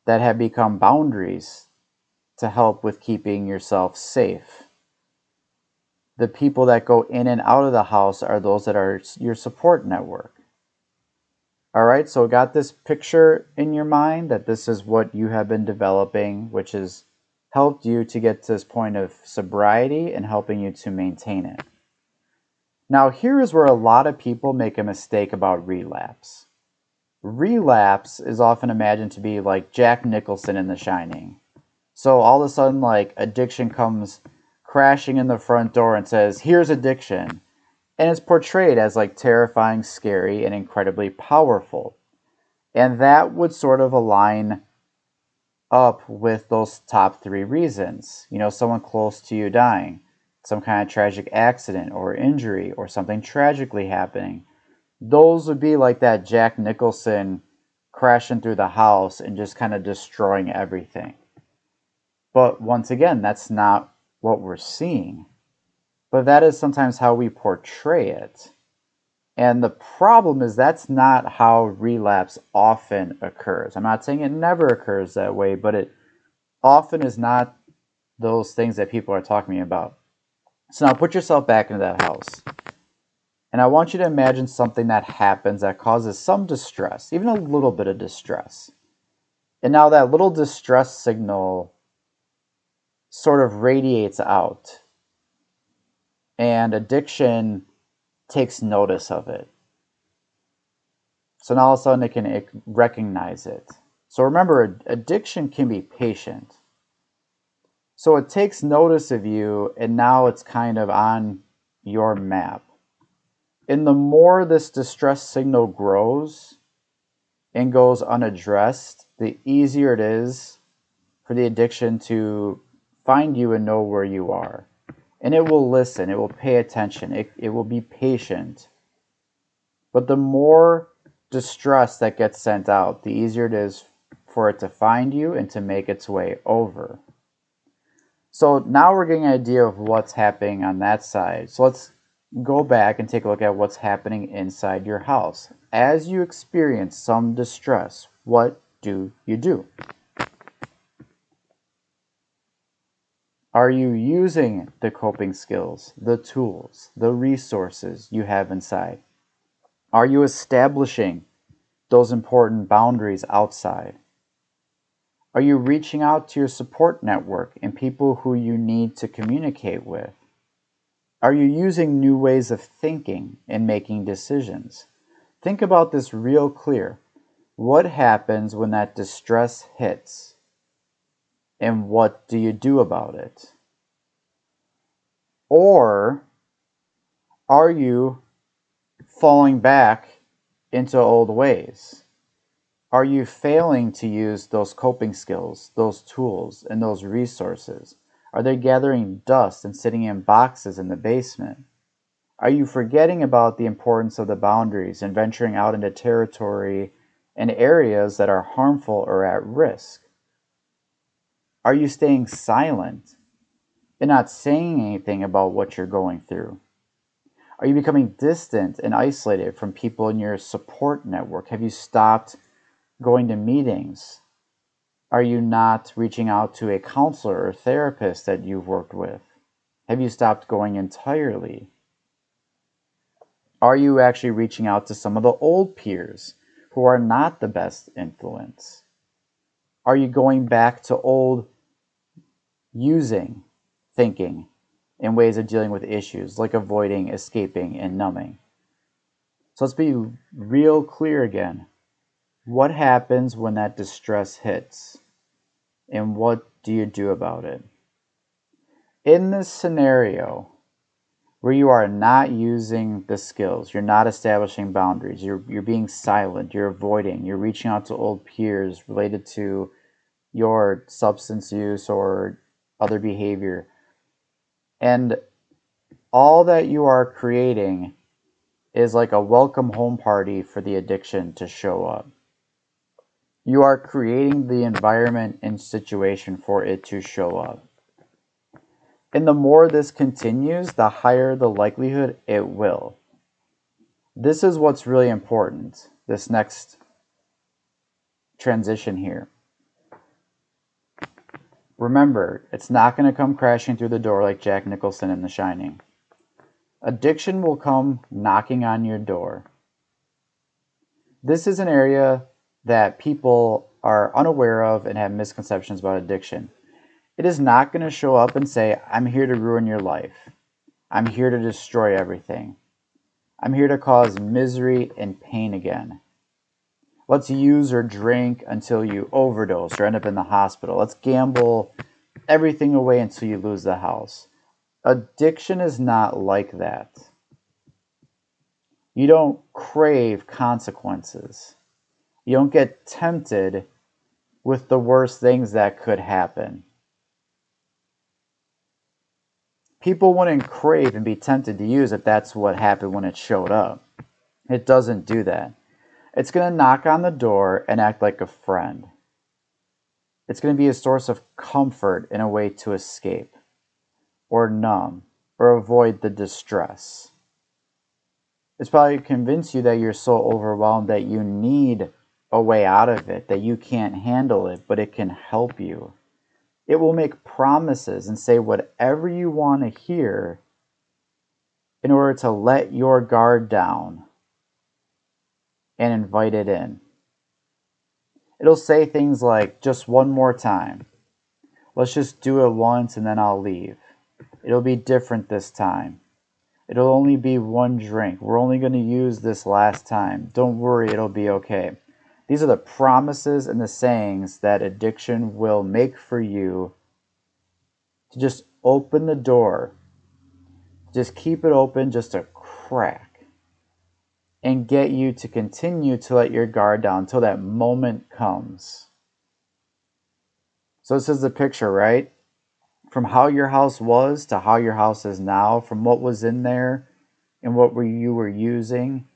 that 0.06 0.22
have 0.22 0.38
become 0.38 0.78
boundaries 0.78 1.66
to 2.38 2.48
help 2.48 2.82
with 2.82 3.00
keeping 3.00 3.46
yourself 3.46 3.98
safe. 3.98 4.62
The 6.16 6.28
people 6.28 6.64
that 6.64 6.86
go 6.86 7.02
in 7.02 7.26
and 7.26 7.42
out 7.42 7.64
of 7.64 7.72
the 7.72 7.84
house 7.84 8.22
are 8.22 8.40
those 8.40 8.64
that 8.64 8.76
are 8.76 9.02
your 9.18 9.34
support 9.34 9.86
network. 9.86 10.36
All 11.74 11.84
right, 11.84 12.08
so 12.08 12.26
got 12.26 12.54
this 12.54 12.72
picture 12.72 13.46
in 13.58 13.74
your 13.74 13.84
mind 13.84 14.30
that 14.30 14.46
this 14.46 14.68
is 14.68 14.84
what 14.84 15.14
you 15.14 15.28
have 15.28 15.48
been 15.48 15.66
developing, 15.66 16.50
which 16.50 16.72
has 16.72 17.04
helped 17.50 17.84
you 17.84 18.04
to 18.04 18.20
get 18.20 18.42
to 18.42 18.52
this 18.52 18.64
point 18.64 18.96
of 18.96 19.12
sobriety 19.24 20.12
and 20.12 20.26
helping 20.26 20.60
you 20.60 20.72
to 20.72 20.90
maintain 20.90 21.46
it. 21.46 21.62
Now, 22.88 23.10
here 23.10 23.40
is 23.40 23.52
where 23.52 23.66
a 23.66 23.72
lot 23.72 24.06
of 24.06 24.18
people 24.18 24.52
make 24.52 24.78
a 24.78 24.84
mistake 24.84 25.32
about 25.32 25.66
relapse 25.66 26.46
relapse 27.22 28.18
is 28.18 28.40
often 28.40 28.70
imagined 28.70 29.12
to 29.12 29.20
be 29.20 29.40
like 29.40 29.72
Jack 29.72 30.04
Nicholson 30.04 30.56
in 30.56 30.68
The 30.68 30.76
Shining. 30.76 31.40
So 31.92 32.20
all 32.20 32.42
of 32.42 32.46
a 32.46 32.52
sudden, 32.52 32.80
like 32.80 33.12
addiction 33.16 33.70
comes 33.70 34.20
crashing 34.64 35.16
in 35.16 35.26
the 35.26 35.38
front 35.38 35.74
door 35.74 35.96
and 35.96 36.08
says, 36.08 36.40
"Here's 36.40 36.70
addiction," 36.70 37.42
and 37.98 38.10
it's 38.10 38.20
portrayed 38.20 38.78
as 38.78 38.96
like 38.96 39.16
terrifying, 39.16 39.82
scary, 39.82 40.44
and 40.44 40.54
incredibly 40.54 41.10
powerful, 41.10 41.96
and 42.74 42.98
that 43.00 43.34
would 43.34 43.52
sort 43.52 43.80
of 43.80 43.92
align 43.92 44.62
up 45.70 46.08
with 46.08 46.48
those 46.48 46.80
top 46.80 47.22
three 47.22 47.44
reasons. 47.44 48.26
You 48.30 48.38
know, 48.38 48.50
someone 48.50 48.80
close 48.80 49.20
to 49.22 49.36
you 49.36 49.50
dying, 49.50 50.00
some 50.44 50.60
kind 50.60 50.82
of 50.86 50.92
tragic 50.92 51.28
accident 51.32 51.92
or 51.92 52.14
injury, 52.14 52.72
or 52.72 52.88
something 52.88 53.20
tragically 53.20 53.88
happening 53.88 54.44
those 55.00 55.48
would 55.48 55.60
be 55.60 55.76
like 55.76 56.00
that 56.00 56.26
Jack 56.26 56.58
Nicholson 56.58 57.42
crashing 57.92 58.40
through 58.40 58.56
the 58.56 58.68
house 58.68 59.20
and 59.20 59.36
just 59.36 59.56
kind 59.56 59.72
of 59.72 59.82
destroying 59.82 60.50
everything. 60.50 61.14
But 62.32 62.60
once 62.60 62.90
again, 62.90 63.22
that's 63.22 63.50
not 63.50 63.94
what 64.20 64.40
we're 64.40 64.56
seeing. 64.56 65.26
But 66.10 66.26
that 66.26 66.42
is 66.42 66.58
sometimes 66.58 66.98
how 66.98 67.14
we 67.14 67.30
portray 67.30 68.10
it. 68.10 68.52
And 69.40 69.64
the 69.64 69.70
problem 69.70 70.42
is 70.42 70.54
that's 70.54 70.90
not 70.90 71.32
how 71.32 71.64
relapse 71.64 72.38
often 72.52 73.16
occurs. 73.22 73.74
I'm 73.74 73.82
not 73.82 74.04
saying 74.04 74.20
it 74.20 74.30
never 74.30 74.66
occurs 74.66 75.14
that 75.14 75.34
way, 75.34 75.54
but 75.54 75.74
it 75.74 75.90
often 76.62 77.02
is 77.02 77.16
not 77.16 77.56
those 78.18 78.52
things 78.52 78.76
that 78.76 78.90
people 78.90 79.14
are 79.14 79.22
talking 79.22 79.62
about. 79.62 79.96
So 80.72 80.84
now 80.84 80.92
put 80.92 81.14
yourself 81.14 81.46
back 81.46 81.70
into 81.70 81.80
that 81.80 82.02
house. 82.02 82.42
And 83.50 83.62
I 83.62 83.66
want 83.66 83.94
you 83.94 83.98
to 84.00 84.04
imagine 84.04 84.46
something 84.46 84.88
that 84.88 85.04
happens 85.04 85.62
that 85.62 85.78
causes 85.78 86.18
some 86.18 86.44
distress, 86.44 87.10
even 87.10 87.26
a 87.26 87.34
little 87.34 87.72
bit 87.72 87.86
of 87.86 87.96
distress. 87.96 88.70
And 89.62 89.72
now 89.72 89.88
that 89.88 90.10
little 90.10 90.30
distress 90.30 90.98
signal 90.98 91.72
sort 93.08 93.42
of 93.42 93.62
radiates 93.62 94.20
out. 94.20 94.80
And 96.38 96.74
addiction 96.74 97.64
takes 98.30 98.62
notice 98.62 99.10
of 99.10 99.28
it. 99.28 99.48
So 101.42 101.54
now 101.54 101.66
all 101.66 101.74
of 101.74 101.80
a 101.80 101.82
sudden 101.82 102.02
it 102.02 102.12
can 102.12 102.62
recognize 102.66 103.46
it. 103.46 103.68
So 104.08 104.22
remember, 104.22 104.78
addiction 104.86 105.48
can 105.48 105.68
be 105.68 105.80
patient. 105.80 106.54
So 107.96 108.16
it 108.16 108.28
takes 108.28 108.62
notice 108.62 109.10
of 109.10 109.26
you, 109.26 109.74
and 109.76 109.96
now 109.96 110.26
it's 110.26 110.42
kind 110.42 110.78
of 110.78 110.88
on 110.88 111.40
your 111.82 112.14
map. 112.14 112.62
And 113.68 113.86
the 113.86 113.94
more 113.94 114.44
this 114.44 114.70
distress 114.70 115.22
signal 115.22 115.66
grows 115.66 116.58
and 117.54 117.72
goes 117.72 118.02
unaddressed, 118.02 119.06
the 119.18 119.38
easier 119.44 119.92
it 119.92 120.00
is 120.00 120.58
for 121.24 121.34
the 121.34 121.44
addiction 121.44 121.98
to 122.00 122.60
find 123.04 123.36
you 123.36 123.52
and 123.52 123.64
know 123.64 123.82
where 123.82 124.04
you 124.04 124.32
are. 124.32 124.66
And 125.20 125.34
it 125.34 125.44
will 125.44 125.70
listen, 125.70 126.08
it 126.08 126.18
will 126.18 126.28
pay 126.28 126.56
attention, 126.56 127.12
it, 127.12 127.30
it 127.36 127.50
will 127.50 127.64
be 127.64 127.80
patient. 127.80 128.68
But 129.92 130.06
the 130.06 130.16
more 130.16 130.88
distress 131.30 131.98
that 131.98 132.16
gets 132.16 132.40
sent 132.40 132.68
out, 132.68 133.02
the 133.02 133.12
easier 133.12 133.46
it 133.46 133.54
is 133.54 133.84
for 134.26 134.48
it 134.48 134.58
to 134.60 134.68
find 134.68 135.12
you 135.12 135.34
and 135.34 135.50
to 135.50 135.60
make 135.60 135.88
its 135.88 136.08
way 136.08 136.38
over. 136.46 137.00
So 138.30 138.60
now 138.60 138.92
we're 138.92 139.06
getting 139.06 139.24
an 139.24 139.32
idea 139.32 139.64
of 139.64 139.78
what's 139.78 140.12
happening 140.12 140.62
on 140.64 140.78
that 140.78 141.04
side. 141.04 141.50
So 141.50 141.64
let's 141.64 141.92
go 142.42 142.62
back 142.62 143.00
and 143.00 143.08
take 143.08 143.24
a 143.24 143.28
look 143.28 143.42
at 143.42 143.56
what's 143.56 143.76
happening 143.76 144.30
inside 144.30 144.86
your 144.86 145.00
house. 145.00 145.52
As 145.72 146.08
you 146.08 146.22
experience 146.22 146.96
some 146.96 147.34
distress, 147.34 148.06
what 148.24 148.60
do 148.82 149.12
you 149.26 149.36
do? 149.36 149.66
Are 153.52 153.70
you 153.70 153.90
using 153.90 154.72
the 154.80 154.92
coping 154.92 155.32
skills, 155.32 155.92
the 156.00 156.16
tools, 156.16 156.92
the 156.96 157.12
resources 157.12 158.06
you 158.12 158.22
have 158.22 158.52
inside? 158.52 159.00
Are 159.92 160.06
you 160.06 160.22
establishing 160.22 161.24
those 161.88 162.12
important 162.12 162.68
boundaries 162.68 163.24
outside? 163.28 163.96
Are 165.34 165.40
you 165.40 165.56
reaching 165.56 166.00
out 166.00 166.28
to 166.28 166.38
your 166.38 166.48
support 166.48 167.02
network 167.02 167.58
and 167.60 167.74
people 167.74 168.16
who 168.22 168.34
you 168.34 168.56
need 168.56 168.96
to 168.98 169.08
communicate 169.08 169.84
with? 169.84 170.14
Are 171.20 171.32
you 171.32 171.44
using 171.44 171.98
new 171.98 172.16
ways 172.16 172.52
of 172.52 172.60
thinking 172.60 173.38
and 173.48 173.66
making 173.66 174.04
decisions? 174.04 174.86
Think 175.42 175.60
about 175.60 175.90
this 175.90 176.14
real 176.14 176.50
clear. 176.50 177.00
What 177.56 177.86
happens 177.86 178.54
when 178.54 178.70
that 178.70 178.94
distress 178.94 179.66
hits? 179.76 180.29
And 181.60 181.88
what 181.88 182.26
do 182.26 182.38
you 182.38 182.52
do 182.52 182.80
about 182.80 183.14
it? 183.14 183.52
Or 185.48 186.24
are 187.48 187.70
you 187.70 188.22
falling 189.06 189.60
back 189.60 190.20
into 190.72 190.98
old 190.98 191.28
ways? 191.28 192.04
Are 192.92 193.04
you 193.04 193.24
failing 193.26 193.92
to 193.92 194.08
use 194.08 194.46
those 194.46 194.72
coping 194.72 195.12
skills, 195.12 195.70
those 195.76 196.02
tools, 196.02 196.66
and 196.68 196.82
those 196.82 197.04
resources? 197.04 197.96
Are 198.32 198.42
they 198.42 198.56
gathering 198.56 199.22
dust 199.26 199.64
and 199.64 199.76
sitting 199.76 200.04
in 200.04 200.22
boxes 200.22 200.78
in 200.78 200.88
the 200.88 200.96
basement? 200.96 201.64
Are 202.38 202.50
you 202.50 202.64
forgetting 202.64 203.22
about 203.22 203.58
the 203.58 203.66
importance 203.66 204.18
of 204.18 204.28
the 204.28 204.36
boundaries 204.36 205.02
and 205.02 205.14
venturing 205.14 205.56
out 205.56 205.74
into 205.74 205.90
territory 205.90 206.92
and 207.36 207.50
areas 207.50 208.16
that 208.16 208.30
are 208.30 208.42
harmful 208.42 209.04
or 209.06 209.24
at 209.24 209.44
risk? 209.44 210.02
Are 211.62 211.74
you 211.74 211.88
staying 211.88 212.26
silent 212.26 213.16
and 214.00 214.08
not 214.08 214.30
saying 214.30 214.80
anything 214.80 215.22
about 215.22 215.52
what 215.52 215.76
you're 215.76 215.86
going 215.86 216.20
through? 216.20 216.58
Are 217.58 217.66
you 217.66 217.74
becoming 217.74 218.14
distant 218.18 218.78
and 218.78 218.94
isolated 218.94 219.58
from 219.58 219.74
people 219.74 220.08
in 220.08 220.18
your 220.18 220.38
support 220.38 221.04
network? 221.04 221.48
Have 221.48 221.60
you 221.60 221.68
stopped 221.68 222.36
going 223.02 223.28
to 223.28 223.36
meetings? 223.36 224.22
Are 225.12 225.22
you 225.22 225.42
not 225.42 225.92
reaching 225.96 226.30
out 226.30 226.54
to 226.54 226.70
a 226.70 226.78
counselor 226.78 227.46
or 227.46 227.52
therapist 227.52 228.24
that 228.24 228.42
you've 228.42 228.66
worked 228.66 228.94
with? 228.94 229.20
Have 229.86 230.00
you 230.00 230.08
stopped 230.08 230.48
going 230.48 230.76
entirely? 230.76 231.68
Are 233.60 233.76
you 233.76 234.00
actually 234.00 234.30
reaching 234.30 234.66
out 234.66 234.86
to 234.86 234.94
some 234.94 235.18
of 235.18 235.22
the 235.22 235.32
old 235.32 235.76
peers 235.76 236.36
who 236.72 236.84
are 236.84 236.98
not 236.98 237.40
the 237.40 237.48
best 237.48 237.90
influence? 237.94 238.84
Are 239.84 239.96
you 239.96 240.08
going 240.08 240.46
back 240.46 240.82
to 240.84 241.00
old 241.00 241.48
using 242.72 243.44
thinking 243.96 244.48
in 244.98 245.14
ways 245.14 245.36
of 245.36 245.46
dealing 245.46 245.70
with 245.70 245.82
issues 245.84 246.38
like 246.38 246.54
avoiding, 246.54 247.08
escaping, 247.08 247.78
and 247.78 247.96
numbing? 247.96 248.38
So 249.54 249.64
let's 249.64 249.74
be 249.74 249.94
real 250.34 250.82
clear 250.82 251.22
again. 251.22 251.66
What 252.44 252.70
happens 252.70 253.36
when 253.36 253.54
that 253.54 253.76
distress 253.76 254.36
hits? 254.36 254.98
And 255.88 256.16
what 256.16 256.48
do 256.62 256.72
you 256.72 256.86
do 256.86 257.10
about 257.10 257.44
it? 257.44 257.62
In 259.04 259.30
this 259.30 259.48
scenario, 259.48 260.52
where 261.40 261.52
you 261.52 261.70
are 261.70 261.88
not 261.88 262.30
using 262.30 263.04
the 263.08 263.16
skills, 263.16 263.72
you're 263.72 263.82
not 263.82 264.06
establishing 264.06 264.72
boundaries, 264.72 265.22
you're, 265.22 265.42
you're 265.48 265.62
being 265.62 265.88
silent, 265.88 266.52
you're 266.52 266.66
avoiding, 266.66 267.24
you're 267.24 267.36
reaching 267.36 267.70
out 267.70 267.86
to 267.86 267.94
old 267.94 268.24
peers 268.26 268.84
related 268.88 269.24
to 269.24 269.70
your 270.32 270.84
substance 270.86 271.50
use 271.50 271.88
or 271.88 272.38
other 272.78 272.98
behavior. 272.98 273.66
And 274.80 275.16
all 276.12 276.44
that 276.44 276.68
you 276.68 276.84
are 276.84 277.10
creating 277.10 277.94
is 278.74 278.94
like 278.94 279.12
a 279.12 279.20
welcome 279.20 279.72
home 279.72 279.96
party 279.96 280.42
for 280.42 280.60
the 280.60 280.76
addiction 280.76 281.32
to 281.34 281.46
show 281.46 281.86
up. 281.86 282.08
You 283.44 283.62
are 283.62 283.78
creating 283.78 284.46
the 284.46 284.64
environment 284.64 285.38
and 285.42 285.60
situation 285.60 286.36
for 286.36 286.64
it 286.64 286.84
to 286.84 287.00
show 287.00 287.38
up. 287.38 287.64
And 289.12 289.26
the 289.26 289.34
more 289.34 289.68
this 289.68 289.90
continues, 289.90 290.72
the 290.72 290.88
higher 290.88 291.34
the 291.34 291.48
likelihood 291.48 292.16
it 292.26 292.46
will. 292.46 292.96
This 294.14 294.44
is 294.44 294.58
what's 294.58 294.86
really 294.86 295.08
important, 295.08 295.88
this 296.06 296.30
next 296.30 296.76
transition 298.38 298.96
here. 298.96 299.28
Remember, 301.78 302.46
it's 302.52 302.70
not 302.70 302.96
going 302.96 303.10
to 303.10 303.16
come 303.16 303.34
crashing 303.34 303.76
through 303.76 303.88
the 303.88 303.98
door 303.98 304.22
like 304.22 304.40
Jack 304.40 304.66
Nicholson 304.66 305.10
in 305.10 305.22
The 305.22 305.28
Shining. 305.28 305.80
Addiction 306.82 307.42
will 307.42 307.56
come 307.56 308.00
knocking 308.10 308.64
on 308.64 308.84
your 308.84 308.98
door. 308.98 309.44
This 311.22 311.46
is 311.46 311.58
an 311.58 311.68
area 311.68 312.26
that 312.64 312.98
people 312.98 313.70
are 313.82 314.14
unaware 314.14 314.62
of 314.62 314.86
and 314.86 314.98
have 314.98 315.10
misconceptions 315.10 315.80
about 315.80 315.96
addiction. 315.96 316.50
It 317.20 317.26
is 317.26 317.38
not 317.38 317.70
going 317.70 317.82
to 317.82 317.90
show 317.90 318.16
up 318.16 318.34
and 318.34 318.48
say, 318.48 318.80
I'm 318.90 319.04
here 319.04 319.26
to 319.26 319.34
ruin 319.34 319.66
your 319.66 319.78
life. 319.78 320.30
I'm 320.90 321.04
here 321.04 321.28
to 321.28 321.38
destroy 321.38 321.94
everything. 321.94 322.56
I'm 323.38 323.52
here 323.52 323.68
to 323.68 323.76
cause 323.76 324.18
misery 324.18 324.90
and 324.96 325.20
pain 325.20 325.52
again. 325.52 326.00
Let's 327.08 327.28
use 327.28 327.74
or 327.74 327.82
drink 327.82 328.42
until 328.46 328.82
you 328.82 329.10
overdose 329.12 329.78
or 329.78 329.84
end 329.84 329.96
up 329.96 330.06
in 330.06 330.14
the 330.14 330.22
hospital. 330.22 330.78
Let's 330.78 330.94
gamble 330.94 331.74
everything 332.26 332.74
away 332.74 333.00
until 333.00 333.28
you 333.28 333.36
lose 333.36 333.64
the 333.64 333.76
house. 333.76 334.28
Addiction 334.82 335.60
is 335.60 335.78
not 335.78 336.18
like 336.18 336.56
that. 336.56 336.96
You 338.94 339.06
don't 339.06 339.40
crave 339.52 340.26
consequences. 340.26 341.54
You 342.24 342.38
don't 342.38 342.50
get 342.50 342.86
tempted 342.86 343.66
with 344.42 344.70
the 344.70 344.78
worst 344.78 345.20
things 345.20 345.52
that 345.52 345.82
could 345.82 346.00
happen. 346.00 346.64
People 349.80 350.12
wouldn't 350.12 350.50
crave 350.50 350.94
and 350.94 351.04
be 351.04 351.16
tempted 351.16 351.56
to 351.58 351.66
use 351.66 351.92
if 351.92 352.04
that's 352.04 352.36
what 352.36 352.58
happened 352.58 352.92
when 352.92 353.04
it 353.04 353.16
showed 353.16 353.50
up. 353.50 353.86
It 354.48 354.66
doesn't 354.66 355.06
do 355.06 355.22
that. 355.24 355.54
It's 356.14 356.30
going 356.30 356.50
to 356.50 356.56
knock 356.56 356.84
on 356.86 357.02
the 357.02 357.10
door 357.10 357.64
and 357.68 357.80
act 357.80 358.02
like 358.02 358.20
a 358.20 358.26
friend. 358.26 358.86
It's 360.28 360.40
going 360.40 360.54
to 360.54 360.58
be 360.58 360.68
a 360.68 360.74
source 360.74 361.08
of 361.08 361.22
comfort 361.36 362.08
in 362.10 362.20
a 362.20 362.28
way 362.28 362.50
to 362.50 362.72
escape, 362.72 363.34
or 364.28 364.50
numb, 364.50 365.04
or 365.38 365.56
avoid 365.56 366.02
the 366.02 366.10
distress. 366.10 367.12
It's 368.58 368.70
probably 368.70 368.98
convince 368.98 369.54
you 369.54 369.62
that 369.62 369.78
you're 369.78 369.92
so 369.94 370.18
overwhelmed 370.30 370.88
that 370.88 371.04
you 371.04 371.24
need 371.24 371.90
a 372.30 372.42
way 372.42 372.66
out 372.66 372.88
of 372.88 373.08
it, 373.08 373.28
that 373.28 373.40
you 373.40 373.56
can't 373.56 373.94
handle 373.94 374.46
it, 374.46 374.62
but 374.68 374.78
it 374.78 374.92
can 374.92 375.08
help 375.08 375.58
you. 375.58 375.94
It 376.70 376.78
will 376.78 376.92
make 376.92 377.24
promises 377.24 378.06
and 378.06 378.16
say 378.16 378.38
whatever 378.38 379.08
you 379.08 379.28
want 379.28 379.62
to 379.62 379.80
hear 379.80 380.38
in 381.82 381.90
order 381.90 382.16
to 382.20 382.30
let 382.30 382.72
your 382.72 383.00
guard 383.00 383.48
down 383.48 384.04
and 385.80 385.92
invite 385.92 386.32
it 386.32 386.48
in. 386.48 386.80
It'll 388.40 388.54
say 388.54 388.86
things 388.86 389.20
like, 389.20 389.60
just 389.60 389.88
one 389.88 390.10
more 390.10 390.32
time. 390.32 390.86
Let's 391.74 391.92
just 391.92 392.20
do 392.20 392.46
it 392.46 392.50
once 392.50 392.96
and 392.96 393.04
then 393.04 393.18
I'll 393.18 393.40
leave. 393.40 393.78
It'll 394.44 394.62
be 394.62 394.76
different 394.76 395.28
this 395.28 395.50
time. 395.50 395.98
It'll 396.68 396.92
only 396.92 397.16
be 397.16 397.36
one 397.36 397.78
drink. 397.78 398.20
We're 398.20 398.38
only 398.38 398.60
going 398.60 398.74
to 398.74 398.78
use 398.78 399.18
this 399.18 399.44
last 399.44 399.88
time. 399.88 400.30
Don't 400.32 400.60
worry, 400.60 400.90
it'll 400.90 401.08
be 401.08 401.30
okay. 401.30 401.78
These 402.30 402.44
are 402.44 402.46
the 402.46 402.56
promises 402.56 403.48
and 403.48 403.60
the 403.60 403.66
sayings 403.66 404.38
that 404.38 404.62
addiction 404.62 405.34
will 405.34 405.64
make 405.64 405.98
for 405.98 406.20
you 406.20 406.74
to 408.12 408.20
just 408.20 408.44
open 408.62 409.06
the 409.06 409.16
door. 409.16 409.72
Just 410.94 411.16
keep 411.16 411.44
it 411.44 411.50
open 411.50 411.90
just 411.90 412.14
a 412.14 412.22
crack 412.32 413.24
and 414.44 414.68
get 414.68 414.92
you 414.92 415.12
to 415.12 415.26
continue 415.26 415.96
to 415.96 416.14
let 416.14 416.30
your 416.30 416.46
guard 416.46 416.82
down 416.82 417.00
until 417.00 417.20
that 417.20 417.42
moment 417.42 418.08
comes. 418.10 418.90
So 420.82 420.94
this 420.94 421.08
is 421.08 421.22
the 421.22 421.30
picture, 421.30 421.72
right? 421.72 422.12
From 422.92 423.06
how 423.06 423.26
your 423.26 423.48
house 423.48 423.80
was 423.80 424.24
to 424.26 424.38
how 424.38 424.54
your 424.54 424.74
house 424.74 425.04
is 425.04 425.18
now, 425.18 425.58
from 425.58 425.82
what 425.82 426.00
was 426.00 426.22
in 426.22 426.44
there 426.44 426.90
and 427.42 427.56
what 427.56 427.74
were 427.74 427.82
you 427.82 428.14
were 428.14 428.28
using 428.28 429.08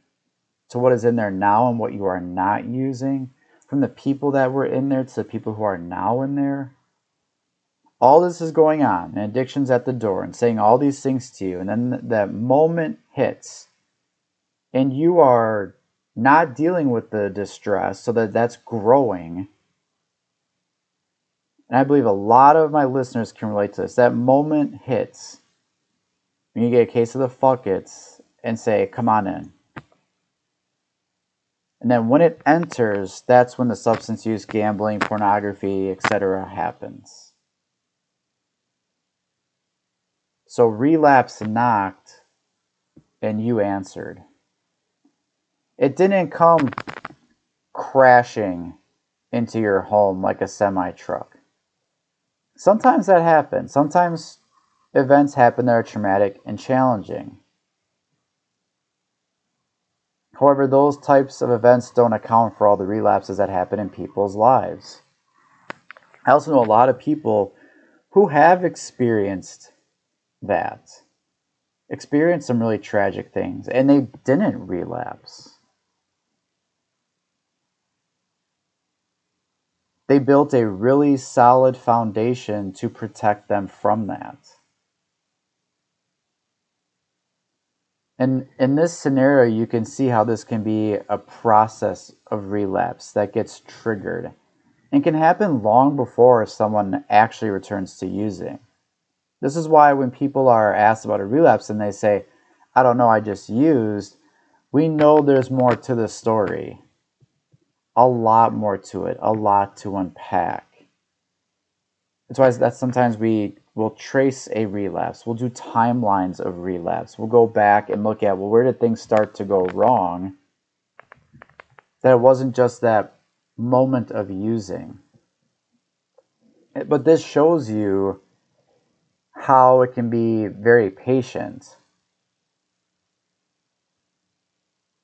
to 0.71 0.79
what 0.79 0.93
is 0.93 1.05
in 1.05 1.17
there 1.17 1.31
now 1.31 1.69
and 1.69 1.79
what 1.79 1.93
you 1.93 2.05
are 2.05 2.21
not 2.21 2.67
using, 2.67 3.31
from 3.69 3.81
the 3.81 3.89
people 3.89 4.31
that 4.33 4.53
were 4.53 4.67
in 4.67 4.89
there 4.89 5.05
to 5.05 5.15
the 5.15 5.25
people 5.25 5.55
who 5.55 5.63
are 5.63 5.79
now 5.79 6.23
in 6.23 6.35
there. 6.35 6.77
All 8.01 8.21
this 8.21 8.41
is 8.41 8.53
going 8.53 8.83
on, 8.83 9.13
and 9.15 9.25
addiction's 9.25 9.71
at 9.71 9.87
the 9.87 9.93
door 9.93 10.23
and 10.23 10.37
saying 10.37 10.59
all 10.59 10.77
these 10.77 11.01
things 11.01 11.31
to 11.39 11.47
you, 11.47 11.61
and 11.61 11.69
then 11.69 12.01
that 12.03 12.33
moment 12.33 12.99
hits, 13.13 13.69
and 14.73 14.93
you 14.93 15.19
are 15.19 15.77
not 16.15 16.55
dealing 16.55 16.91
with 16.91 17.11
the 17.11 17.31
distress 17.31 18.01
so 18.01 18.13
that 18.13 18.33
that's 18.33 18.57
growing. 18.57 19.49
And 21.71 21.79
I 21.79 21.85
believe 21.85 22.05
a 22.05 22.13
lot 22.13 22.57
of 22.57 22.71
my 22.71 22.85
listeners 22.85 23.33
can 23.33 23.49
relate 23.49 23.73
to 23.75 23.83
this. 23.83 23.95
That 23.95 24.15
moment 24.15 24.83
hits 24.83 25.41
when 26.53 26.65
you 26.65 26.71
get 26.71 26.89
a 26.89 26.93
case 26.93 27.15
of 27.15 27.21
the 27.21 27.29
fuckets 27.29 28.21
and 28.43 28.61
say, 28.61 28.87
come 28.87 29.09
on 29.09 29.27
in. 29.27 29.54
And 31.85 31.91
then 31.91 32.09
when 32.09 32.23
it 32.23 32.41
enters, 32.47 33.25
that's 33.27 33.59
when 33.59 33.69
the 33.69 33.77
substance 33.77 34.25
use, 34.25 34.47
gambling, 34.47 35.01
pornography, 35.01 35.91
etc. 35.91 36.49
happens. 36.49 37.35
So 40.47 40.65
relapse 40.65 41.43
knocked 41.43 42.23
and 43.21 43.45
you 43.45 43.61
answered. 43.61 44.23
It 45.77 45.95
didn't 45.95 46.31
come 46.31 46.71
crashing 47.75 48.79
into 49.31 49.61
your 49.61 49.83
home 49.83 50.23
like 50.23 50.41
a 50.41 50.49
semi 50.49 50.91
truck. 50.93 51.37
Sometimes 52.57 53.09
that 53.09 53.21
happens. 53.21 53.73
Sometimes 53.73 54.39
events 54.95 55.35
happen 55.35 55.67
that 55.67 55.73
are 55.73 55.83
traumatic 55.83 56.41
and 56.47 56.59
challenging. 56.59 57.41
However, 60.39 60.67
those 60.67 60.99
types 60.99 61.41
of 61.43 61.51
events 61.51 61.91
don't 61.91 62.13
account 62.13 62.57
for 62.59 62.67
all 62.67 62.77
the 62.77 62.87
relapses 62.87 63.39
that 63.39 63.51
happen 63.51 63.79
in 63.79 63.89
people's 63.89 64.35
lives. 64.35 65.03
I 66.27 66.33
also 66.33 66.53
know 66.53 66.63
a 66.63 66.65
lot 66.65 66.89
of 66.89 66.99
people 66.99 67.55
who 68.11 68.29
have 68.29 68.65
experienced 68.65 69.73
that, 70.43 70.89
experienced 71.89 72.47
some 72.47 72.61
really 72.61 72.79
tragic 72.79 73.33
things, 73.33 73.69
and 73.69 73.89
they 73.89 74.09
didn't 74.25 74.67
relapse. 74.67 75.59
They 80.07 80.19
built 80.19 80.53
a 80.53 80.67
really 80.67 81.17
solid 81.17 81.77
foundation 81.77 82.73
to 82.75 82.89
protect 82.89 83.49
them 83.49 83.67
from 83.67 84.07
that. 84.09 84.39
And 88.19 88.49
in 88.59 88.77
this 88.77 88.97
scenario, 88.97 89.53
you 89.53 89.67
can 89.67 89.85
see 89.85 90.07
how 90.07 90.25
this 90.25 90.45
can 90.45 90.63
be 90.63 90.99
a 91.09 91.19
process 91.19 92.13
of 92.29 92.53
relapse 92.53 93.13
that 93.13 93.33
gets 93.33 93.61
triggered 93.61 94.33
and 94.93 95.03
can 95.03 95.15
happen 95.15 95.63
long 95.63 95.97
before 95.97 96.47
someone 96.47 97.05
actually 97.11 97.51
returns 97.51 97.99
to 97.99 98.07
using. 98.07 98.61
This 99.41 99.57
is 99.57 99.69
why 99.69 99.93
when 99.93 100.13
people 100.13 100.49
are 100.49 100.73
asked 100.73 101.05
about 101.05 101.21
a 101.21 101.27
relapse 101.27 101.69
and 101.69 101.81
they 101.81 101.91
say, 101.91 102.27
I 102.75 102.83
don't 102.83 102.97
know, 102.97 103.09
I 103.09 103.21
just 103.21 103.49
used, 103.49 104.17
we 104.71 104.89
know 104.89 105.21
there's 105.21 105.51
more 105.51 105.75
to 105.75 105.95
the 105.95 106.09
story. 106.09 106.81
A 107.97 108.07
lot 108.07 108.55
more 108.55 108.79
to 108.79 109.07
it, 109.07 109.19
a 109.21 109.33
lot 109.33 109.77
to 109.79 109.97
unpack. 109.97 110.67
That's 112.29 112.39
why 112.39 112.51
that 112.51 112.75
sometimes 112.75 113.17
we 113.17 113.57
We'll 113.75 113.91
trace 113.91 114.49
a 114.55 114.67
relapse. 114.67 115.27
We'll 115.27 115.35
do 115.35 115.51
timelines 115.51 116.39
of 116.39 116.59
relapse. 116.59 117.19
We'll 117.19 117.29
go 117.29 117.47
back 117.47 117.91
and 117.91 118.05
look 118.05 118.23
at, 118.23 118.39
well, 118.39 118.49
where 118.49 118.63
did 118.63 118.79
things 118.79 119.01
start 119.01 119.35
to 119.37 119.45
go 119.45 119.65
wrong? 119.67 120.35
That 122.03 122.13
it 122.13 122.21
wasn't 122.21 122.55
just 122.55 122.83
that 122.83 123.19
moment 123.57 124.13
of 124.13 124.31
using. 124.31 125.01
But 126.87 127.05
this 127.05 127.25
shows 127.25 127.69
you 127.69 128.21
how 129.33 129.83
it 129.83 129.95
can 129.95 130.09
be 130.09 130.47
very 130.47 130.91
patient. 130.91 131.77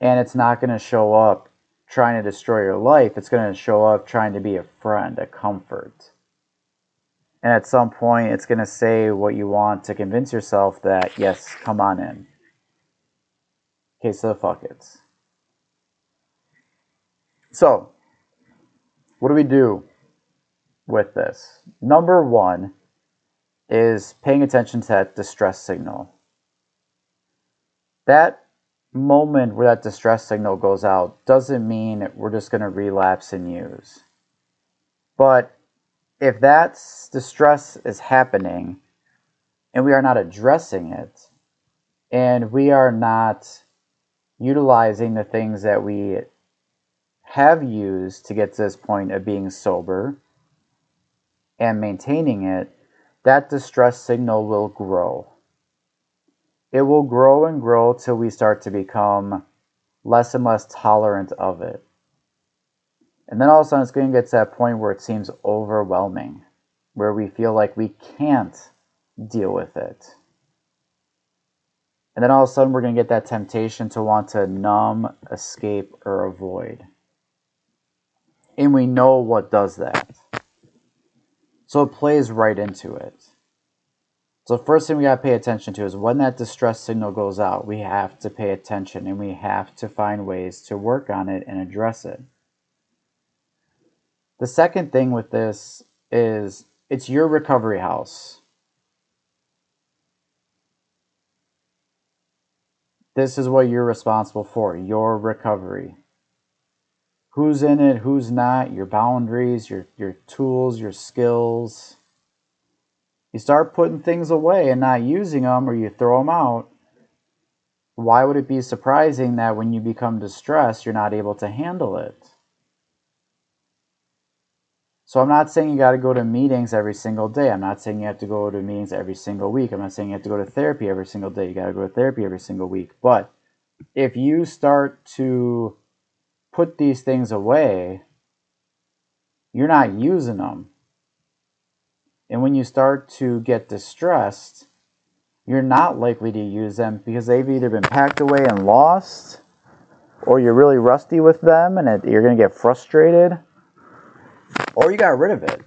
And 0.00 0.20
it's 0.20 0.34
not 0.34 0.60
going 0.60 0.70
to 0.70 0.78
show 0.78 1.12
up 1.12 1.48
trying 1.88 2.22
to 2.22 2.30
destroy 2.30 2.62
your 2.62 2.78
life. 2.78 3.12
It's 3.16 3.28
going 3.28 3.52
to 3.52 3.58
show 3.58 3.84
up 3.84 4.06
trying 4.06 4.32
to 4.34 4.40
be 4.40 4.56
a 4.56 4.64
friend, 4.80 5.18
a 5.18 5.26
comfort. 5.26 6.12
And 7.42 7.52
at 7.52 7.66
some 7.66 7.90
point, 7.90 8.32
it's 8.32 8.46
going 8.46 8.58
to 8.58 8.66
say 8.66 9.10
what 9.10 9.34
you 9.34 9.48
want 9.48 9.84
to 9.84 9.94
convince 9.94 10.32
yourself 10.32 10.82
that, 10.82 11.16
yes, 11.16 11.54
come 11.62 11.80
on 11.80 11.98
in. 11.98 12.26
Okay, 14.00 14.12
so 14.12 14.34
fuck 14.34 14.62
it. 14.62 14.84
So, 17.52 17.90
what 19.18 19.28
do 19.28 19.34
we 19.34 19.42
do 19.42 19.84
with 20.86 21.14
this? 21.14 21.60
Number 21.80 22.24
one 22.24 22.74
is 23.68 24.14
paying 24.22 24.42
attention 24.42 24.80
to 24.82 24.88
that 24.88 25.16
distress 25.16 25.58
signal. 25.62 26.14
That 28.06 28.44
moment 28.92 29.54
where 29.54 29.68
that 29.68 29.82
distress 29.82 30.26
signal 30.26 30.56
goes 30.56 30.84
out 30.84 31.24
doesn't 31.26 31.66
mean 31.66 32.08
we're 32.14 32.32
just 32.32 32.50
going 32.50 32.60
to 32.60 32.68
relapse 32.68 33.32
and 33.32 33.50
use. 33.50 34.00
But 35.16 35.56
if 36.20 36.40
that 36.40 36.78
distress 37.12 37.76
is 37.84 37.98
happening 37.98 38.78
and 39.72 39.84
we 39.84 39.92
are 39.92 40.02
not 40.02 40.18
addressing 40.18 40.92
it 40.92 41.30
and 42.10 42.52
we 42.52 42.70
are 42.70 42.92
not 42.92 43.64
utilizing 44.38 45.14
the 45.14 45.24
things 45.24 45.62
that 45.62 45.82
we 45.82 46.18
have 47.22 47.62
used 47.62 48.26
to 48.26 48.34
get 48.34 48.52
to 48.52 48.62
this 48.62 48.76
point 48.76 49.12
of 49.12 49.24
being 49.24 49.48
sober 49.48 50.16
and 51.58 51.80
maintaining 51.80 52.42
it, 52.44 52.70
that 53.22 53.50
distress 53.50 54.00
signal 54.00 54.46
will 54.46 54.68
grow. 54.68 55.26
It 56.72 56.82
will 56.82 57.02
grow 57.02 57.46
and 57.46 57.60
grow 57.60 57.92
till 57.94 58.16
we 58.16 58.30
start 58.30 58.62
to 58.62 58.70
become 58.70 59.44
less 60.04 60.34
and 60.34 60.44
less 60.44 60.66
tolerant 60.66 61.32
of 61.32 61.62
it. 61.62 61.84
And 63.30 63.40
then 63.40 63.48
all 63.48 63.60
of 63.60 63.66
a 63.66 63.68
sudden 63.68 63.82
it's 63.82 63.92
going 63.92 64.12
to 64.12 64.18
get 64.18 64.26
to 64.26 64.32
that 64.32 64.52
point 64.52 64.78
where 64.78 64.90
it 64.90 65.00
seems 65.00 65.30
overwhelming, 65.44 66.42
where 66.94 67.14
we 67.14 67.28
feel 67.28 67.54
like 67.54 67.76
we 67.76 67.94
can't 68.18 68.56
deal 69.30 69.52
with 69.52 69.76
it. 69.76 70.04
And 72.16 72.24
then 72.24 72.32
all 72.32 72.42
of 72.42 72.50
a 72.50 72.52
sudden 72.52 72.72
we're 72.72 72.82
going 72.82 72.96
to 72.96 73.00
get 73.00 73.08
that 73.08 73.26
temptation 73.26 73.88
to 73.90 74.02
want 74.02 74.28
to 74.30 74.48
numb, 74.48 75.16
escape, 75.30 75.92
or 76.04 76.26
avoid. 76.26 76.84
And 78.58 78.74
we 78.74 78.86
know 78.86 79.18
what 79.18 79.50
does 79.50 79.76
that. 79.76 80.16
So 81.66 81.82
it 81.82 81.92
plays 81.92 82.32
right 82.32 82.58
into 82.58 82.96
it. 82.96 83.14
So 84.48 84.56
the 84.56 84.64
first 84.64 84.88
thing 84.88 84.96
we 84.96 85.04
got 85.04 85.16
to 85.16 85.22
pay 85.22 85.34
attention 85.34 85.72
to 85.74 85.84
is 85.84 85.94
when 85.94 86.18
that 86.18 86.36
distress 86.36 86.80
signal 86.80 87.12
goes 87.12 87.38
out, 87.38 87.64
we 87.64 87.78
have 87.78 88.18
to 88.18 88.28
pay 88.28 88.50
attention 88.50 89.06
and 89.06 89.16
we 89.16 89.34
have 89.34 89.76
to 89.76 89.88
find 89.88 90.26
ways 90.26 90.62
to 90.62 90.76
work 90.76 91.08
on 91.08 91.28
it 91.28 91.44
and 91.46 91.60
address 91.60 92.04
it. 92.04 92.20
The 94.40 94.48
second 94.48 94.90
thing 94.90 95.12
with 95.12 95.30
this 95.30 95.84
is 96.10 96.64
it's 96.88 97.08
your 97.08 97.28
recovery 97.28 97.78
house. 97.78 98.40
this 103.20 103.36
is 103.36 103.48
what 103.48 103.68
you're 103.68 103.84
responsible 103.84 104.44
for 104.44 104.76
your 104.76 105.18
recovery. 105.18 105.96
Who's 107.34 107.62
in 107.62 107.80
it, 107.80 107.98
who's 107.98 108.30
not, 108.30 108.72
your 108.72 108.86
boundaries, 108.86 109.68
your, 109.68 109.86
your 109.96 110.14
tools, 110.26 110.80
your 110.80 110.92
skills. 110.92 111.96
You 113.32 113.38
start 113.38 113.74
putting 113.74 114.00
things 114.00 114.30
away 114.30 114.70
and 114.70 114.80
not 114.80 115.02
using 115.02 115.42
them, 115.42 115.68
or 115.68 115.74
you 115.74 115.90
throw 115.90 116.18
them 116.18 116.30
out. 116.30 116.70
Why 117.94 118.24
would 118.24 118.36
it 118.36 118.48
be 118.48 118.62
surprising 118.62 119.36
that 119.36 119.56
when 119.56 119.72
you 119.72 119.80
become 119.80 120.18
distressed, 120.18 120.86
you're 120.86 120.94
not 120.94 121.14
able 121.14 121.34
to 121.36 121.48
handle 121.48 121.98
it? 121.98 122.30
So 125.10 125.18
I'm 125.18 125.28
not 125.28 125.50
saying 125.50 125.70
you 125.70 125.76
got 125.76 125.90
to 125.90 125.98
go 125.98 126.14
to 126.14 126.22
meetings 126.22 126.72
every 126.72 126.94
single 126.94 127.28
day. 127.28 127.50
I'm 127.50 127.58
not 127.58 127.82
saying 127.82 127.98
you 127.98 128.06
have 128.06 128.20
to 128.20 128.28
go 128.28 128.48
to 128.48 128.62
meetings 128.62 128.92
every 128.92 129.16
single 129.16 129.50
week. 129.50 129.72
I'm 129.72 129.80
not 129.80 129.92
saying 129.92 130.10
you 130.10 130.12
have 130.12 130.22
to 130.22 130.28
go 130.28 130.36
to 130.36 130.48
therapy 130.48 130.88
every 130.88 131.04
single 131.04 131.30
day. 131.30 131.48
You 131.48 131.52
got 131.52 131.66
to 131.66 131.72
go 131.72 131.82
to 131.82 131.92
therapy 131.92 132.24
every 132.24 132.38
single 132.38 132.68
week. 132.68 132.92
But 133.02 133.28
if 133.92 134.14
you 134.14 134.44
start 134.44 135.04
to 135.16 135.76
put 136.52 136.78
these 136.78 137.02
things 137.02 137.32
away, 137.32 138.02
you're 139.52 139.66
not 139.66 139.94
using 139.94 140.36
them. 140.36 140.68
And 142.30 142.40
when 142.40 142.54
you 142.54 142.62
start 142.62 143.08
to 143.18 143.40
get 143.40 143.68
distressed, 143.68 144.68
you're 145.44 145.60
not 145.60 145.98
likely 145.98 146.30
to 146.30 146.38
use 146.38 146.76
them 146.76 147.02
because 147.04 147.26
they've 147.26 147.50
either 147.50 147.68
been 147.68 147.82
packed 147.82 148.20
away 148.20 148.44
and 148.48 148.64
lost, 148.64 149.40
or 150.22 150.38
you're 150.38 150.54
really 150.54 150.76
rusty 150.76 151.18
with 151.18 151.40
them 151.40 151.78
and 151.78 151.88
it, 151.88 152.04
you're 152.04 152.22
going 152.22 152.36
to 152.36 152.40
get 152.40 152.54
frustrated 152.54 153.40
or 154.74 154.90
you 154.90 154.96
got 154.96 155.18
rid 155.18 155.32
of 155.32 155.42
it. 155.42 155.60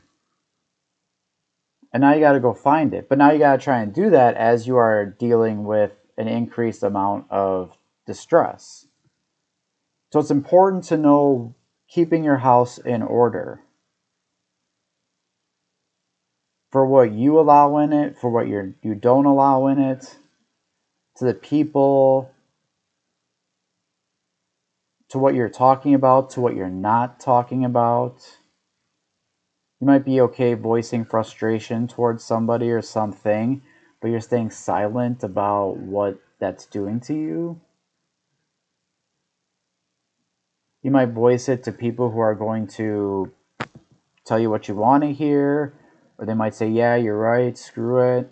And 1.92 2.02
now 2.02 2.14
you 2.14 2.20
got 2.20 2.34
to 2.34 2.40
go 2.40 2.54
find 2.54 2.94
it. 2.94 3.08
But 3.08 3.20
now 3.20 3.32
you 3.32 3.40
got 3.40 3.60
to 3.60 3.64
try 3.64 3.82
and 3.82 3.94
do 3.94 4.10
that 4.10 4.36
as 4.36 4.66
you 4.66 4.78
are 4.78 5.06
dealing 5.06 5.64
with 5.64 5.92
an 6.18 6.28
increased 6.28 6.84
amount 6.84 7.26
of 7.30 7.78
distress. 8.08 8.88
So 10.12 10.20
it's 10.20 10.32
important 10.32 10.84
to 10.86 10.98
know 10.98 11.56
keeping 11.88 12.24
your 12.24 12.38
house 12.38 12.78
in 12.78 13.02
order 13.02 13.62
for 16.72 16.86
what 16.86 17.12
you 17.12 17.40
allow 17.40 17.78
in 17.78 17.94
it, 17.94 18.18
for 18.18 18.32
what 18.32 18.48
you're, 18.48 18.74
you 18.82 18.96
don't 18.96 19.26
allow 19.26 19.68
in 19.68 19.80
it, 19.80 20.18
to 21.18 21.26
the 21.26 21.34
people, 21.36 22.32
to 25.10 25.20
what 25.20 25.36
you're 25.36 25.50
talking 25.50 25.94
about, 25.94 26.32
to 26.32 26.42
what 26.42 26.56
you're 26.56 26.70
not 26.70 27.20
talking 27.20 27.64
about 27.64 28.38
you 29.84 29.88
might 29.88 30.06
be 30.06 30.22
okay 30.22 30.54
voicing 30.54 31.04
frustration 31.04 31.90
towards 31.90 32.24
somebody 32.24 32.72
or 32.72 32.82
something, 32.82 33.62
but 34.00 34.08
you're 34.08 34.22
staying 34.22 34.50
silent 34.50 35.26
about 35.26 35.76
what 35.76 36.22
that's 36.40 36.66
doing 36.66 37.02
to 37.02 37.14
you. 37.14 37.60
You 40.84 40.92
might 40.92 41.10
voice 41.10 41.50
it 41.50 41.66
to 41.66 41.74
people 41.74 42.12
who 42.12 42.20
are 42.20 42.34
going 42.34 42.68
to 42.80 43.34
tell 44.26 44.40
you 44.40 44.50
what 44.50 44.70
you 44.70 44.76
want 44.76 45.04
to 45.04 45.12
hear, 45.12 45.74
or 46.18 46.26
they 46.26 46.34
might 46.34 46.56
say, 46.56 46.70
Yeah, 46.70 46.96
you're 46.96 47.18
right, 47.18 47.58
screw 47.58 48.20
it. 48.20 48.32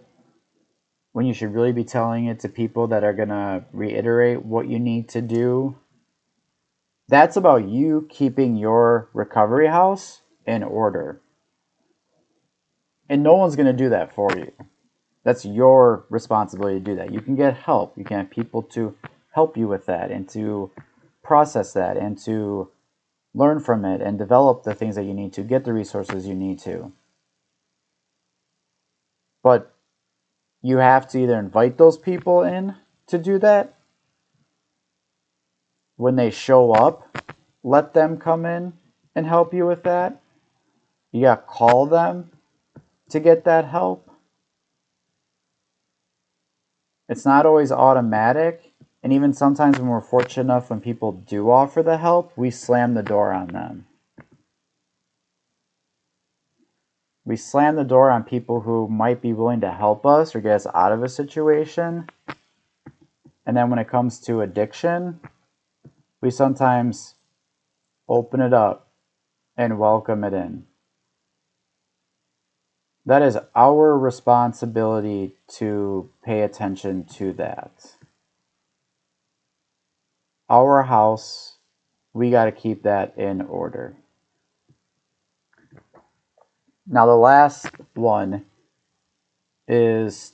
When 1.12 1.26
you 1.26 1.34
should 1.34 1.54
really 1.54 1.74
be 1.74 1.84
telling 1.84 2.28
it 2.28 2.40
to 2.40 2.48
people 2.48 2.88
that 2.88 3.04
are 3.04 3.12
going 3.12 3.28
to 3.28 3.66
reiterate 3.74 4.46
what 4.46 4.70
you 4.70 4.80
need 4.80 5.10
to 5.10 5.22
do. 5.22 5.76
That's 7.10 7.36
about 7.36 7.68
you 7.68 8.08
keeping 8.10 8.56
your 8.56 9.10
recovery 9.14 9.68
house 9.68 10.22
in 10.48 10.64
order. 10.64 11.21
And 13.12 13.24
no 13.24 13.36
one's 13.36 13.58
going 13.58 13.66
to 13.66 13.74
do 13.74 13.90
that 13.90 14.16
for 14.16 14.32
you. 14.38 14.54
That's 15.26 15.44
your 15.44 16.06
responsibility 16.10 16.80
to 16.80 16.86
do 16.86 16.96
that. 16.96 17.14
You 17.14 17.20
can 17.20 17.36
get 17.36 17.58
help. 17.58 17.98
You 17.98 18.06
can 18.06 18.20
have 18.20 18.30
people 18.30 18.64
to 18.64 18.96
help 19.34 19.58
you 19.58 19.68
with 19.68 19.86
that 19.88 20.12
and 20.12 20.30
to 20.30 20.72
process 21.22 21.74
that 21.74 21.98
and 21.98 22.18
to 22.20 22.70
learn 23.34 23.60
from 23.60 23.84
it 23.84 24.00
and 24.00 24.18
develop 24.18 24.64
the 24.64 24.74
things 24.74 24.96
that 24.96 25.04
you 25.04 25.14
need 25.14 25.34
to, 25.34 25.42
get 25.42 25.66
the 25.66 25.74
resources 25.74 26.26
you 26.26 26.34
need 26.34 26.60
to. 26.60 26.94
But 29.44 29.76
you 30.62 30.78
have 30.78 31.10
to 31.10 31.20
either 31.20 31.38
invite 31.38 31.78
those 31.78 31.98
people 31.98 32.44
in 32.44 32.78
to 33.08 33.18
do 33.18 33.38
that. 33.40 33.78
When 35.98 36.16
they 36.16 36.32
show 36.32 36.72
up, 36.72 37.36
let 37.62 37.94
them 37.94 38.18
come 38.18 38.46
in 38.46 38.72
and 39.14 39.26
help 39.26 39.54
you 39.54 39.68
with 39.68 39.84
that. 39.84 40.22
You 41.12 41.24
got 41.24 41.36
to 41.36 41.42
call 41.42 41.88
them 41.88 42.32
to 43.12 43.20
get 43.20 43.44
that 43.46 43.66
help. 43.66 44.10
It's 47.08 47.26
not 47.26 47.46
always 47.46 47.72
automatic, 47.72 48.72
and 49.04 49.12
even 49.12 49.34
sometimes 49.34 49.78
when 49.78 49.90
we're 49.90 50.02
fortunate 50.02 50.44
enough 50.44 50.70
when 50.70 50.80
people 50.80 51.12
do 51.12 51.52
offer 51.52 51.84
the 51.84 51.98
help, 51.98 52.32
we 52.38 52.50
slam 52.52 52.94
the 52.94 53.04
door 53.04 53.34
on 53.34 53.48
them. 53.48 53.86
We 57.26 57.36
slam 57.38 57.76
the 57.76 57.84
door 57.84 58.10
on 58.10 58.24
people 58.24 58.62
who 58.62 58.88
might 58.88 59.22
be 59.22 59.34
willing 59.34 59.62
to 59.62 59.72
help 59.72 60.06
us 60.06 60.36
or 60.36 60.42
get 60.42 60.56
us 60.56 60.68
out 60.74 60.92
of 60.92 61.04
a 61.04 61.10
situation. 61.10 62.08
And 63.46 63.56
then 63.56 63.70
when 63.70 63.80
it 63.80 63.90
comes 63.90 64.20
to 64.22 64.42
addiction, 64.42 65.20
we 66.20 66.32
sometimes 66.32 67.16
open 68.08 68.42
it 68.42 68.54
up 68.54 68.88
and 69.56 69.78
welcome 69.78 70.24
it 70.24 70.34
in. 70.34 70.66
That 73.06 73.24
is 73.24 73.38
our 73.56 73.98
responsibility 73.98 75.36
to 75.58 76.10
pay 76.24 76.42
attention 76.42 77.06
to 77.16 77.34
that. 77.34 77.96
Our 80.50 80.84
house, 80.84 81.58
we 82.14 82.30
got 82.30 82.46
to 82.46 82.52
keep 82.52 82.84
that 82.84 83.18
in 83.18 83.42
order. 83.42 83.96
Now, 86.86 87.06
the 87.06 87.16
last 87.16 87.68
one 87.96 88.46
is 89.68 90.34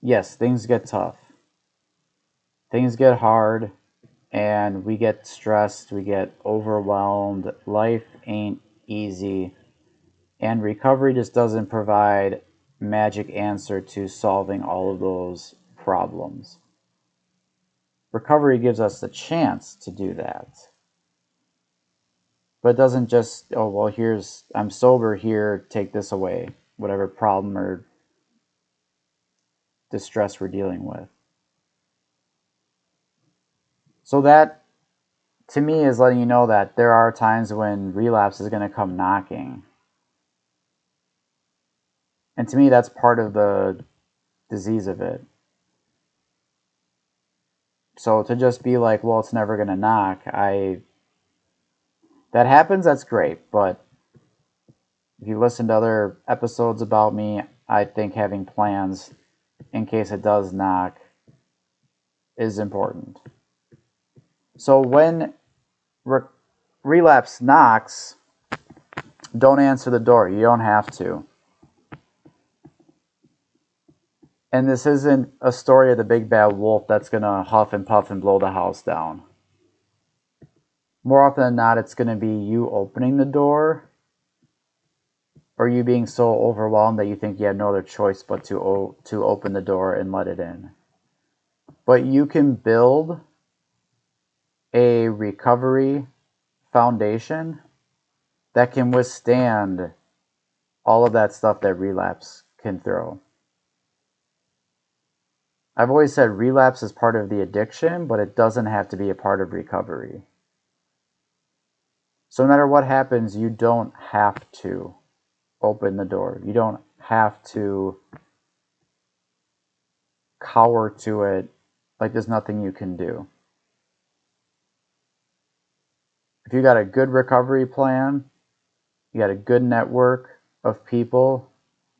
yes, 0.00 0.36
things 0.36 0.66
get 0.66 0.86
tough. 0.86 1.16
Things 2.70 2.96
get 2.96 3.18
hard, 3.18 3.72
and 4.32 4.84
we 4.84 4.96
get 4.96 5.26
stressed, 5.26 5.92
we 5.92 6.04
get 6.04 6.34
overwhelmed. 6.44 7.52
Life 7.66 8.04
ain't 8.26 8.60
easy 8.86 9.55
and 10.40 10.62
recovery 10.62 11.14
just 11.14 11.32
doesn't 11.32 11.66
provide 11.66 12.42
magic 12.78 13.30
answer 13.30 13.80
to 13.80 14.08
solving 14.08 14.62
all 14.62 14.92
of 14.92 15.00
those 15.00 15.54
problems. 15.76 16.58
Recovery 18.12 18.58
gives 18.58 18.80
us 18.80 19.00
the 19.00 19.08
chance 19.08 19.74
to 19.76 19.90
do 19.90 20.14
that. 20.14 20.48
But 22.62 22.70
it 22.70 22.76
doesn't 22.76 23.08
just, 23.08 23.46
oh, 23.54 23.68
well, 23.68 23.86
here's, 23.88 24.44
I'm 24.54 24.70
sober 24.70 25.16
here, 25.16 25.66
take 25.70 25.92
this 25.92 26.12
away, 26.12 26.50
whatever 26.76 27.06
problem 27.06 27.56
or 27.56 27.86
distress 29.90 30.40
we're 30.40 30.48
dealing 30.48 30.84
with. 30.84 31.08
So 34.02 34.20
that, 34.22 34.64
to 35.48 35.60
me, 35.60 35.84
is 35.84 35.98
letting 35.98 36.18
you 36.18 36.26
know 36.26 36.46
that 36.46 36.76
there 36.76 36.92
are 36.92 37.12
times 37.12 37.52
when 37.52 37.92
relapse 37.92 38.40
is 38.40 38.48
going 38.48 38.68
to 38.68 38.74
come 38.74 38.96
knocking 38.96 39.62
and 42.36 42.48
to 42.48 42.56
me, 42.56 42.68
that's 42.68 42.88
part 42.88 43.18
of 43.18 43.32
the 43.32 43.84
disease 44.50 44.86
of 44.86 45.00
it. 45.00 45.24
So 47.98 48.22
to 48.22 48.36
just 48.36 48.62
be 48.62 48.76
like, 48.76 49.02
well, 49.02 49.20
it's 49.20 49.32
never 49.32 49.56
going 49.56 49.68
to 49.68 49.76
knock, 49.76 50.22
I. 50.26 50.80
That 52.32 52.46
happens, 52.46 52.84
that's 52.84 53.04
great. 53.04 53.50
But 53.50 53.82
if 55.22 55.28
you 55.28 55.38
listen 55.38 55.68
to 55.68 55.74
other 55.74 56.18
episodes 56.28 56.82
about 56.82 57.14
me, 57.14 57.40
I 57.66 57.86
think 57.86 58.14
having 58.14 58.44
plans 58.44 59.14
in 59.72 59.86
case 59.86 60.10
it 60.10 60.20
does 60.20 60.52
knock 60.52 60.98
is 62.36 62.58
important. 62.58 63.18
So 64.58 64.80
when 64.80 65.32
re- 66.04 66.28
relapse 66.82 67.40
knocks, 67.40 68.16
don't 69.36 69.60
answer 69.60 69.90
the 69.90 70.00
door. 70.00 70.28
You 70.28 70.42
don't 70.42 70.60
have 70.60 70.90
to. 70.98 71.24
And 74.56 74.70
this 74.70 74.86
isn't 74.86 75.34
a 75.42 75.52
story 75.52 75.92
of 75.92 75.98
the 75.98 76.04
big 76.04 76.30
bad 76.30 76.54
wolf 76.54 76.86
that's 76.88 77.10
going 77.10 77.24
to 77.24 77.42
huff 77.42 77.74
and 77.74 77.86
puff 77.86 78.10
and 78.10 78.22
blow 78.22 78.38
the 78.38 78.52
house 78.52 78.80
down. 78.80 79.22
More 81.04 81.28
often 81.28 81.44
than 81.44 81.56
not, 81.56 81.76
it's 81.76 81.94
going 81.94 82.08
to 82.08 82.16
be 82.16 82.34
you 82.34 82.70
opening 82.70 83.18
the 83.18 83.26
door 83.26 83.90
or 85.58 85.68
you 85.68 85.84
being 85.84 86.06
so 86.06 86.32
overwhelmed 86.40 86.98
that 86.98 87.04
you 87.04 87.16
think 87.16 87.38
you 87.38 87.44
have 87.44 87.56
no 87.56 87.68
other 87.68 87.82
choice 87.82 88.22
but 88.22 88.44
to, 88.44 88.58
o- 88.58 88.96
to 89.04 89.26
open 89.26 89.52
the 89.52 89.60
door 89.60 89.92
and 89.92 90.10
let 90.10 90.26
it 90.26 90.40
in. 90.40 90.70
But 91.84 92.06
you 92.06 92.24
can 92.24 92.54
build 92.54 93.20
a 94.72 95.10
recovery 95.10 96.06
foundation 96.72 97.60
that 98.54 98.72
can 98.72 98.90
withstand 98.90 99.92
all 100.82 101.04
of 101.04 101.12
that 101.12 101.34
stuff 101.34 101.60
that 101.60 101.74
relapse 101.74 102.44
can 102.62 102.80
throw. 102.80 103.20
I've 105.76 105.90
always 105.90 106.14
said 106.14 106.30
relapse 106.30 106.82
is 106.82 106.92
part 106.92 107.16
of 107.16 107.28
the 107.28 107.42
addiction, 107.42 108.06
but 108.06 108.18
it 108.18 108.34
doesn't 108.34 108.66
have 108.66 108.88
to 108.88 108.96
be 108.96 109.10
a 109.10 109.14
part 109.14 109.40
of 109.40 109.52
recovery. 109.52 110.22
So, 112.30 112.42
no 112.42 112.48
matter 112.48 112.66
what 112.66 112.84
happens, 112.84 113.36
you 113.36 113.50
don't 113.50 113.92
have 114.10 114.50
to 114.62 114.94
open 115.60 115.96
the 115.96 116.04
door. 116.04 116.40
You 116.44 116.52
don't 116.52 116.80
have 116.98 117.42
to 117.44 117.98
cower 120.40 120.90
to 121.00 121.22
it 121.22 121.48
like 122.00 122.12
there's 122.12 122.28
nothing 122.28 122.62
you 122.62 122.72
can 122.72 122.96
do. 122.96 123.26
If 126.46 126.52
you 126.52 126.62
got 126.62 126.76
a 126.76 126.84
good 126.84 127.08
recovery 127.08 127.66
plan, 127.66 128.24
you 129.12 129.20
got 129.20 129.30
a 129.30 129.34
good 129.34 129.62
network 129.62 130.40
of 130.62 130.84
people, 130.84 131.50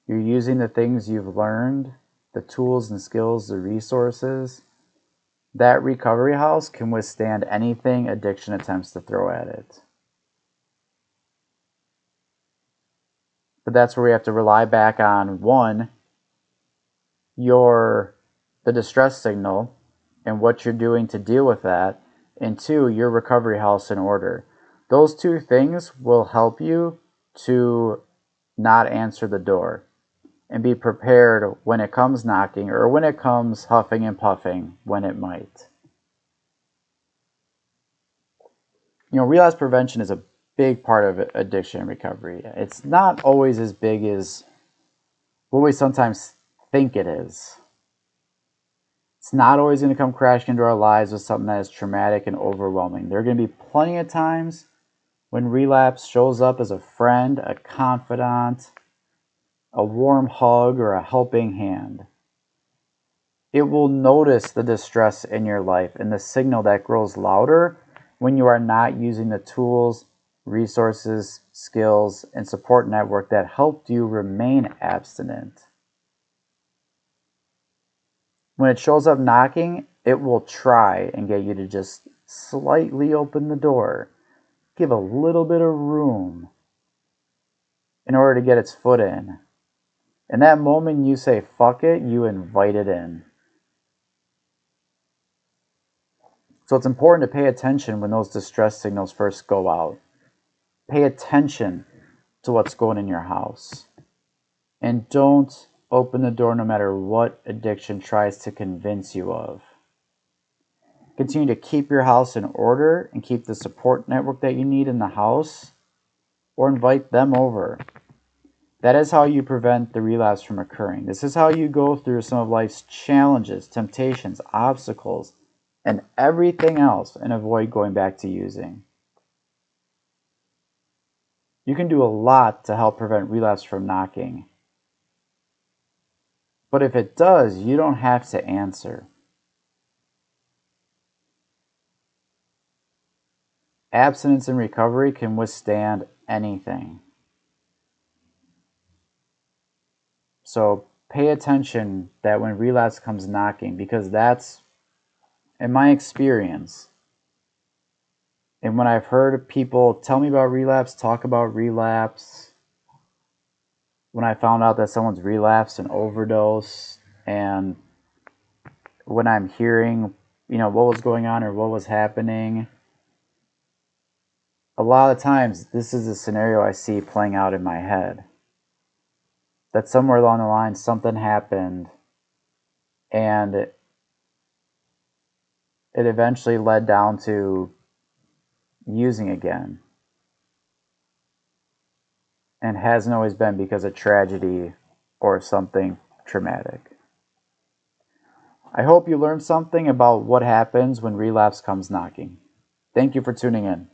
you're 0.07 0.21
using 0.21 0.59
the 0.59 0.69
things 0.69 1.09
you've 1.09 1.37
learned, 1.37 1.93
the 2.37 2.43
tools 2.43 2.91
and 2.91 3.01
skills, 3.01 3.49
the 3.49 3.57
resources, 3.57 4.61
that 5.55 5.83
recovery 5.83 6.35
house 6.35 6.69
can 6.69 6.91
withstand 6.91 7.47
anything 7.51 8.11
addiction 8.11 8.53
attempts 8.53 8.91
to 8.91 9.01
throw 9.01 9.31
at 9.31 9.49
it. 9.49 9.81
But 13.65 13.73
that's 13.73 13.97
where 13.97 14.05
we 14.05 14.11
have 14.11 14.25
to 14.25 14.33
rely 14.33 14.67
back 14.67 15.01
on 15.01 15.41
one, 15.41 15.89
your 17.37 18.17
the 18.67 18.73
distress 18.73 19.23
signal 19.23 19.75
and 20.27 20.39
what 20.39 20.67
you're 20.67 20.75
doing 20.75 21.07
to 21.07 21.19
deal 21.19 21.47
with 21.47 21.63
that, 21.63 22.03
and 22.39 22.59
two, 22.59 22.89
your 22.89 23.09
recovery 23.09 23.61
house 23.61 23.91
in 23.91 23.97
order. 23.97 24.45
Those 24.91 25.15
two 25.15 25.41
things 25.41 25.97
will 25.99 26.27
help 26.27 26.61
you 26.61 26.99
to 27.47 28.03
not 28.59 28.89
answer 28.89 29.27
the 29.27 29.39
door 29.39 29.86
and 30.49 30.63
be 30.63 30.75
prepared 30.75 31.57
when 31.65 31.81
it 31.81 31.91
comes 31.91 32.25
knocking 32.25 32.71
or 32.71 32.89
when 32.89 33.05
it 33.05 33.19
comes 33.19 33.65
huffing 33.65 34.05
and 34.05 34.19
puffing 34.19 34.77
when 34.85 35.05
it 35.05 35.19
might. 35.19 35.69
You 39.11 39.19
know, 39.19 39.25
relapse 39.25 39.57
prevention 39.57 40.01
is 40.01 40.11
a 40.11 40.23
big 40.57 40.83
part 40.83 41.05
of 41.05 41.31
addiction 41.35 41.87
recovery. 41.87 42.43
It's 42.45 42.85
not 42.85 43.23
always 43.23 43.59
as 43.59 43.73
big 43.73 44.05
as 44.05 44.45
what 45.51 45.61
we 45.61 45.73
sometimes 45.73 46.35
think 46.73 46.97
it 46.97 47.07
is. 47.07 47.59
It's 49.19 49.33
not 49.33 49.59
always 49.59 49.81
going 49.81 49.93
to 49.93 49.99
come 49.99 50.13
crashing 50.13 50.53
into 50.53 50.63
our 50.63 50.75
lives 50.75 51.13
with 51.13 51.23
something 51.23 51.47
that 51.47 51.61
is 51.61 51.69
traumatic 51.69 52.27
and 52.27 52.37
overwhelming. 52.37 53.09
There 53.09 53.19
are 53.19 53.25
going 53.25 53.37
to 53.37 53.47
be 53.47 53.53
plenty 53.73 53.97
of 53.97 54.09
times 54.09 54.67
when 55.31 55.49
relapse 55.49 56.07
shows 56.07 56.41
up 56.41 56.61
as 56.61 56.71
a 56.71 56.79
friend, 56.79 57.41
a 57.41 57.55
confidant, 57.57 58.71
a 59.77 59.85
warm 59.85 60.27
hug, 60.27 60.81
or 60.81 60.95
a 60.95 61.05
helping 61.05 61.53
hand. 61.53 62.07
It 63.53 63.63
will 63.63 63.89
notice 63.89 64.51
the 64.51 64.63
distress 64.63 65.23
in 65.23 65.45
your 65.45 65.61
life 65.61 65.93
and 65.97 66.11
the 66.11 66.19
signal 66.19 66.63
that 66.63 66.83
grows 66.83 67.19
louder 67.19 67.79
when 68.19 68.39
you 68.39 68.47
are 68.47 68.59
not 68.59 68.99
using 68.99 69.29
the 69.29 69.39
tools, 69.39 70.07
resources, 70.47 71.41
skills, 71.53 72.25
and 72.33 72.49
support 72.49 72.89
network 72.89 73.29
that 73.29 73.49
helped 73.49 73.91
you 73.91 74.07
remain 74.07 74.75
abstinent. 74.81 75.61
When 78.57 78.71
it 78.71 78.79
shows 78.79 79.07
up 79.07 79.19
knocking, 79.19 79.87
it 80.07 80.21
will 80.21 80.41
try 80.41 81.11
and 81.13 81.29
get 81.29 81.43
you 81.43 81.53
to 81.53 81.67
just 81.67 82.09
slightly 82.25 83.13
open 83.13 83.49
the 83.49 83.57
door, 83.57 84.11
give 84.75 84.91
a 84.91 84.97
little 84.97 85.45
bit 85.45 85.61
of 85.61 85.69
room 85.69 86.49
in 88.07 88.15
order 88.15 88.41
to 88.41 88.47
get 88.47 88.57
its 88.57 88.73
foot 88.73 89.01
in. 89.01 89.39
In 90.29 90.41
that 90.41 90.59
moment, 90.59 91.07
you 91.07 91.17
say, 91.17 91.43
fuck 91.57 91.85
it, 91.85 92.03
you 92.03 92.25
invite 92.25 92.75
it 92.75 92.89
in. 92.89 93.25
So 96.67 96.75
it's 96.75 96.87
important 96.87 97.31
to 97.31 97.35
pay 97.35 97.47
attention 97.47 98.01
when 98.01 98.11
those 98.11 98.29
distress 98.29 98.81
signals 98.81 99.13
first 99.13 99.47
go 99.47 99.69
out. 99.69 99.99
Pay 100.91 101.05
attention 101.05 101.87
to 102.43 102.51
what's 102.51 102.75
going 102.75 102.99
in 102.99 103.07
your 103.07 103.23
house. 103.23 103.87
And 104.81 105.09
don't 105.09 105.53
open 105.93 106.23
the 106.23 106.33
door 106.33 106.57
no 106.57 106.65
matter 106.65 106.95
what 106.95 107.41
addiction 107.47 108.01
tries 108.01 108.39
to 108.39 108.51
convince 108.51 109.15
you 109.15 109.33
of. 109.33 109.63
Continue 111.17 111.47
to 111.47 111.61
keep 111.61 111.89
your 111.89 112.03
house 112.03 112.37
in 112.37 112.45
order 112.45 113.09
and 113.13 113.23
keep 113.23 113.45
the 113.45 113.55
support 113.55 114.09
network 114.09 114.41
that 114.41 114.55
you 114.55 114.65
need 114.65 114.89
in 114.89 114.99
the 114.99 115.09
house 115.09 115.73
or 116.57 116.69
invite 116.69 117.13
them 117.13 117.35
over. 117.35 117.79
That 118.87 118.95
is 118.95 119.11
how 119.11 119.25
you 119.25 119.43
prevent 119.43 119.93
the 119.93 120.01
relapse 120.01 120.43
from 120.43 120.61
occurring. 120.61 121.07
This 121.07 121.25
is 121.25 121.35
how 121.35 121.49
you 121.49 121.67
go 121.67 121.97
through 121.97 122.23
some 122.23 122.39
of 122.39 122.49
life's 122.49 122.83
challenges, 122.83 123.67
temptations, 123.67 124.41
obstacles, 124.53 125.33
and 125.85 126.03
everything 126.17 126.79
else 126.79 127.17
and 127.17 127.33
avoid 127.33 127.69
going 127.73 127.95
back 127.95 128.17
to 128.19 128.29
using. 128.29 128.85
You 131.65 131.75
can 131.75 131.89
do 131.89 132.01
a 132.01 132.05
lot 132.05 132.65
to 132.67 132.77
help 132.77 132.97
prevent 132.97 133.29
relapse 133.29 133.65
from 133.65 133.87
knocking. 133.87 134.47
But 136.71 136.85
if 136.85 136.95
it 136.95 137.17
does, 137.17 137.59
you 137.59 137.77
don't 137.77 137.97
have 137.97 138.31
to 138.31 138.47
answer. 138.47 139.09
Abstinence 143.93 144.47
and 144.47 144.57
recovery 144.57 145.11
can 145.11 145.35
withstand 145.35 146.07
anything. 146.29 147.01
So 150.47 150.85
pay 151.11 151.31
attention 151.31 152.09
that 152.23 152.41
when 152.41 152.57
relapse 152.57 153.01
comes 153.01 153.27
knocking, 153.27 153.77
because 153.77 154.11
that's, 154.11 154.63
in 155.59 155.73
my 155.73 155.91
experience, 155.91 156.91
and 158.63 158.79
when 158.79 158.87
I've 158.87 159.07
heard 159.07 159.49
people 159.49 159.95
tell 159.95 160.21
me 160.21 160.29
about 160.29 160.53
relapse, 160.53 160.95
talk 160.95 161.25
about 161.25 161.53
relapse, 161.53 162.53
when 164.13 164.25
I 164.25 164.35
found 164.35 164.63
out 164.63 164.77
that 164.77 164.89
someone's 164.89 165.21
relapsed 165.21 165.81
and 165.81 165.91
overdose, 165.91 166.99
and 167.27 167.75
when 169.05 169.27
I'm 169.27 169.49
hearing, 169.49 170.15
you 170.49 170.59
know, 170.59 170.69
what 170.69 170.87
was 170.87 171.01
going 171.01 171.27
on 171.27 171.43
or 171.43 171.53
what 171.53 171.71
was 171.71 171.87
happening, 171.87 172.69
a 174.79 174.85
lot 174.85 175.11
of 175.11 175.21
times 175.21 175.67
this 175.73 175.93
is 175.93 176.07
a 176.07 176.15
scenario 176.15 176.63
I 176.63 176.71
see 176.71 177.01
playing 177.01 177.35
out 177.35 177.53
in 177.53 177.65
my 177.65 177.79
head. 177.79 178.23
That 179.77 179.89
somewhere 179.91 180.17
along 180.17 180.39
the 180.39 180.47
line 180.47 180.75
something 180.75 181.17
happened 181.17 181.89
and 183.13 183.55
it, 183.55 183.79
it 185.93 186.07
eventually 186.07 186.57
led 186.57 186.87
down 186.87 187.19
to 187.25 187.75
using 188.87 189.29
again 189.29 189.81
and 192.63 192.79
hasn't 192.79 193.15
always 193.15 193.35
been 193.35 193.59
because 193.59 193.85
of 193.85 193.95
tragedy 193.95 194.73
or 195.21 195.43
something 195.43 195.99
traumatic. 196.25 196.93
I 198.75 198.83
hope 198.83 199.11
you 199.11 199.19
learned 199.19 199.43
something 199.43 199.89
about 199.89 200.25
what 200.25 200.41
happens 200.41 201.03
when 201.03 201.17
relapse 201.17 201.61
comes 201.61 201.91
knocking. 201.91 202.39
Thank 202.95 203.15
you 203.15 203.21
for 203.21 203.35
tuning 203.35 203.67
in. 203.67 203.89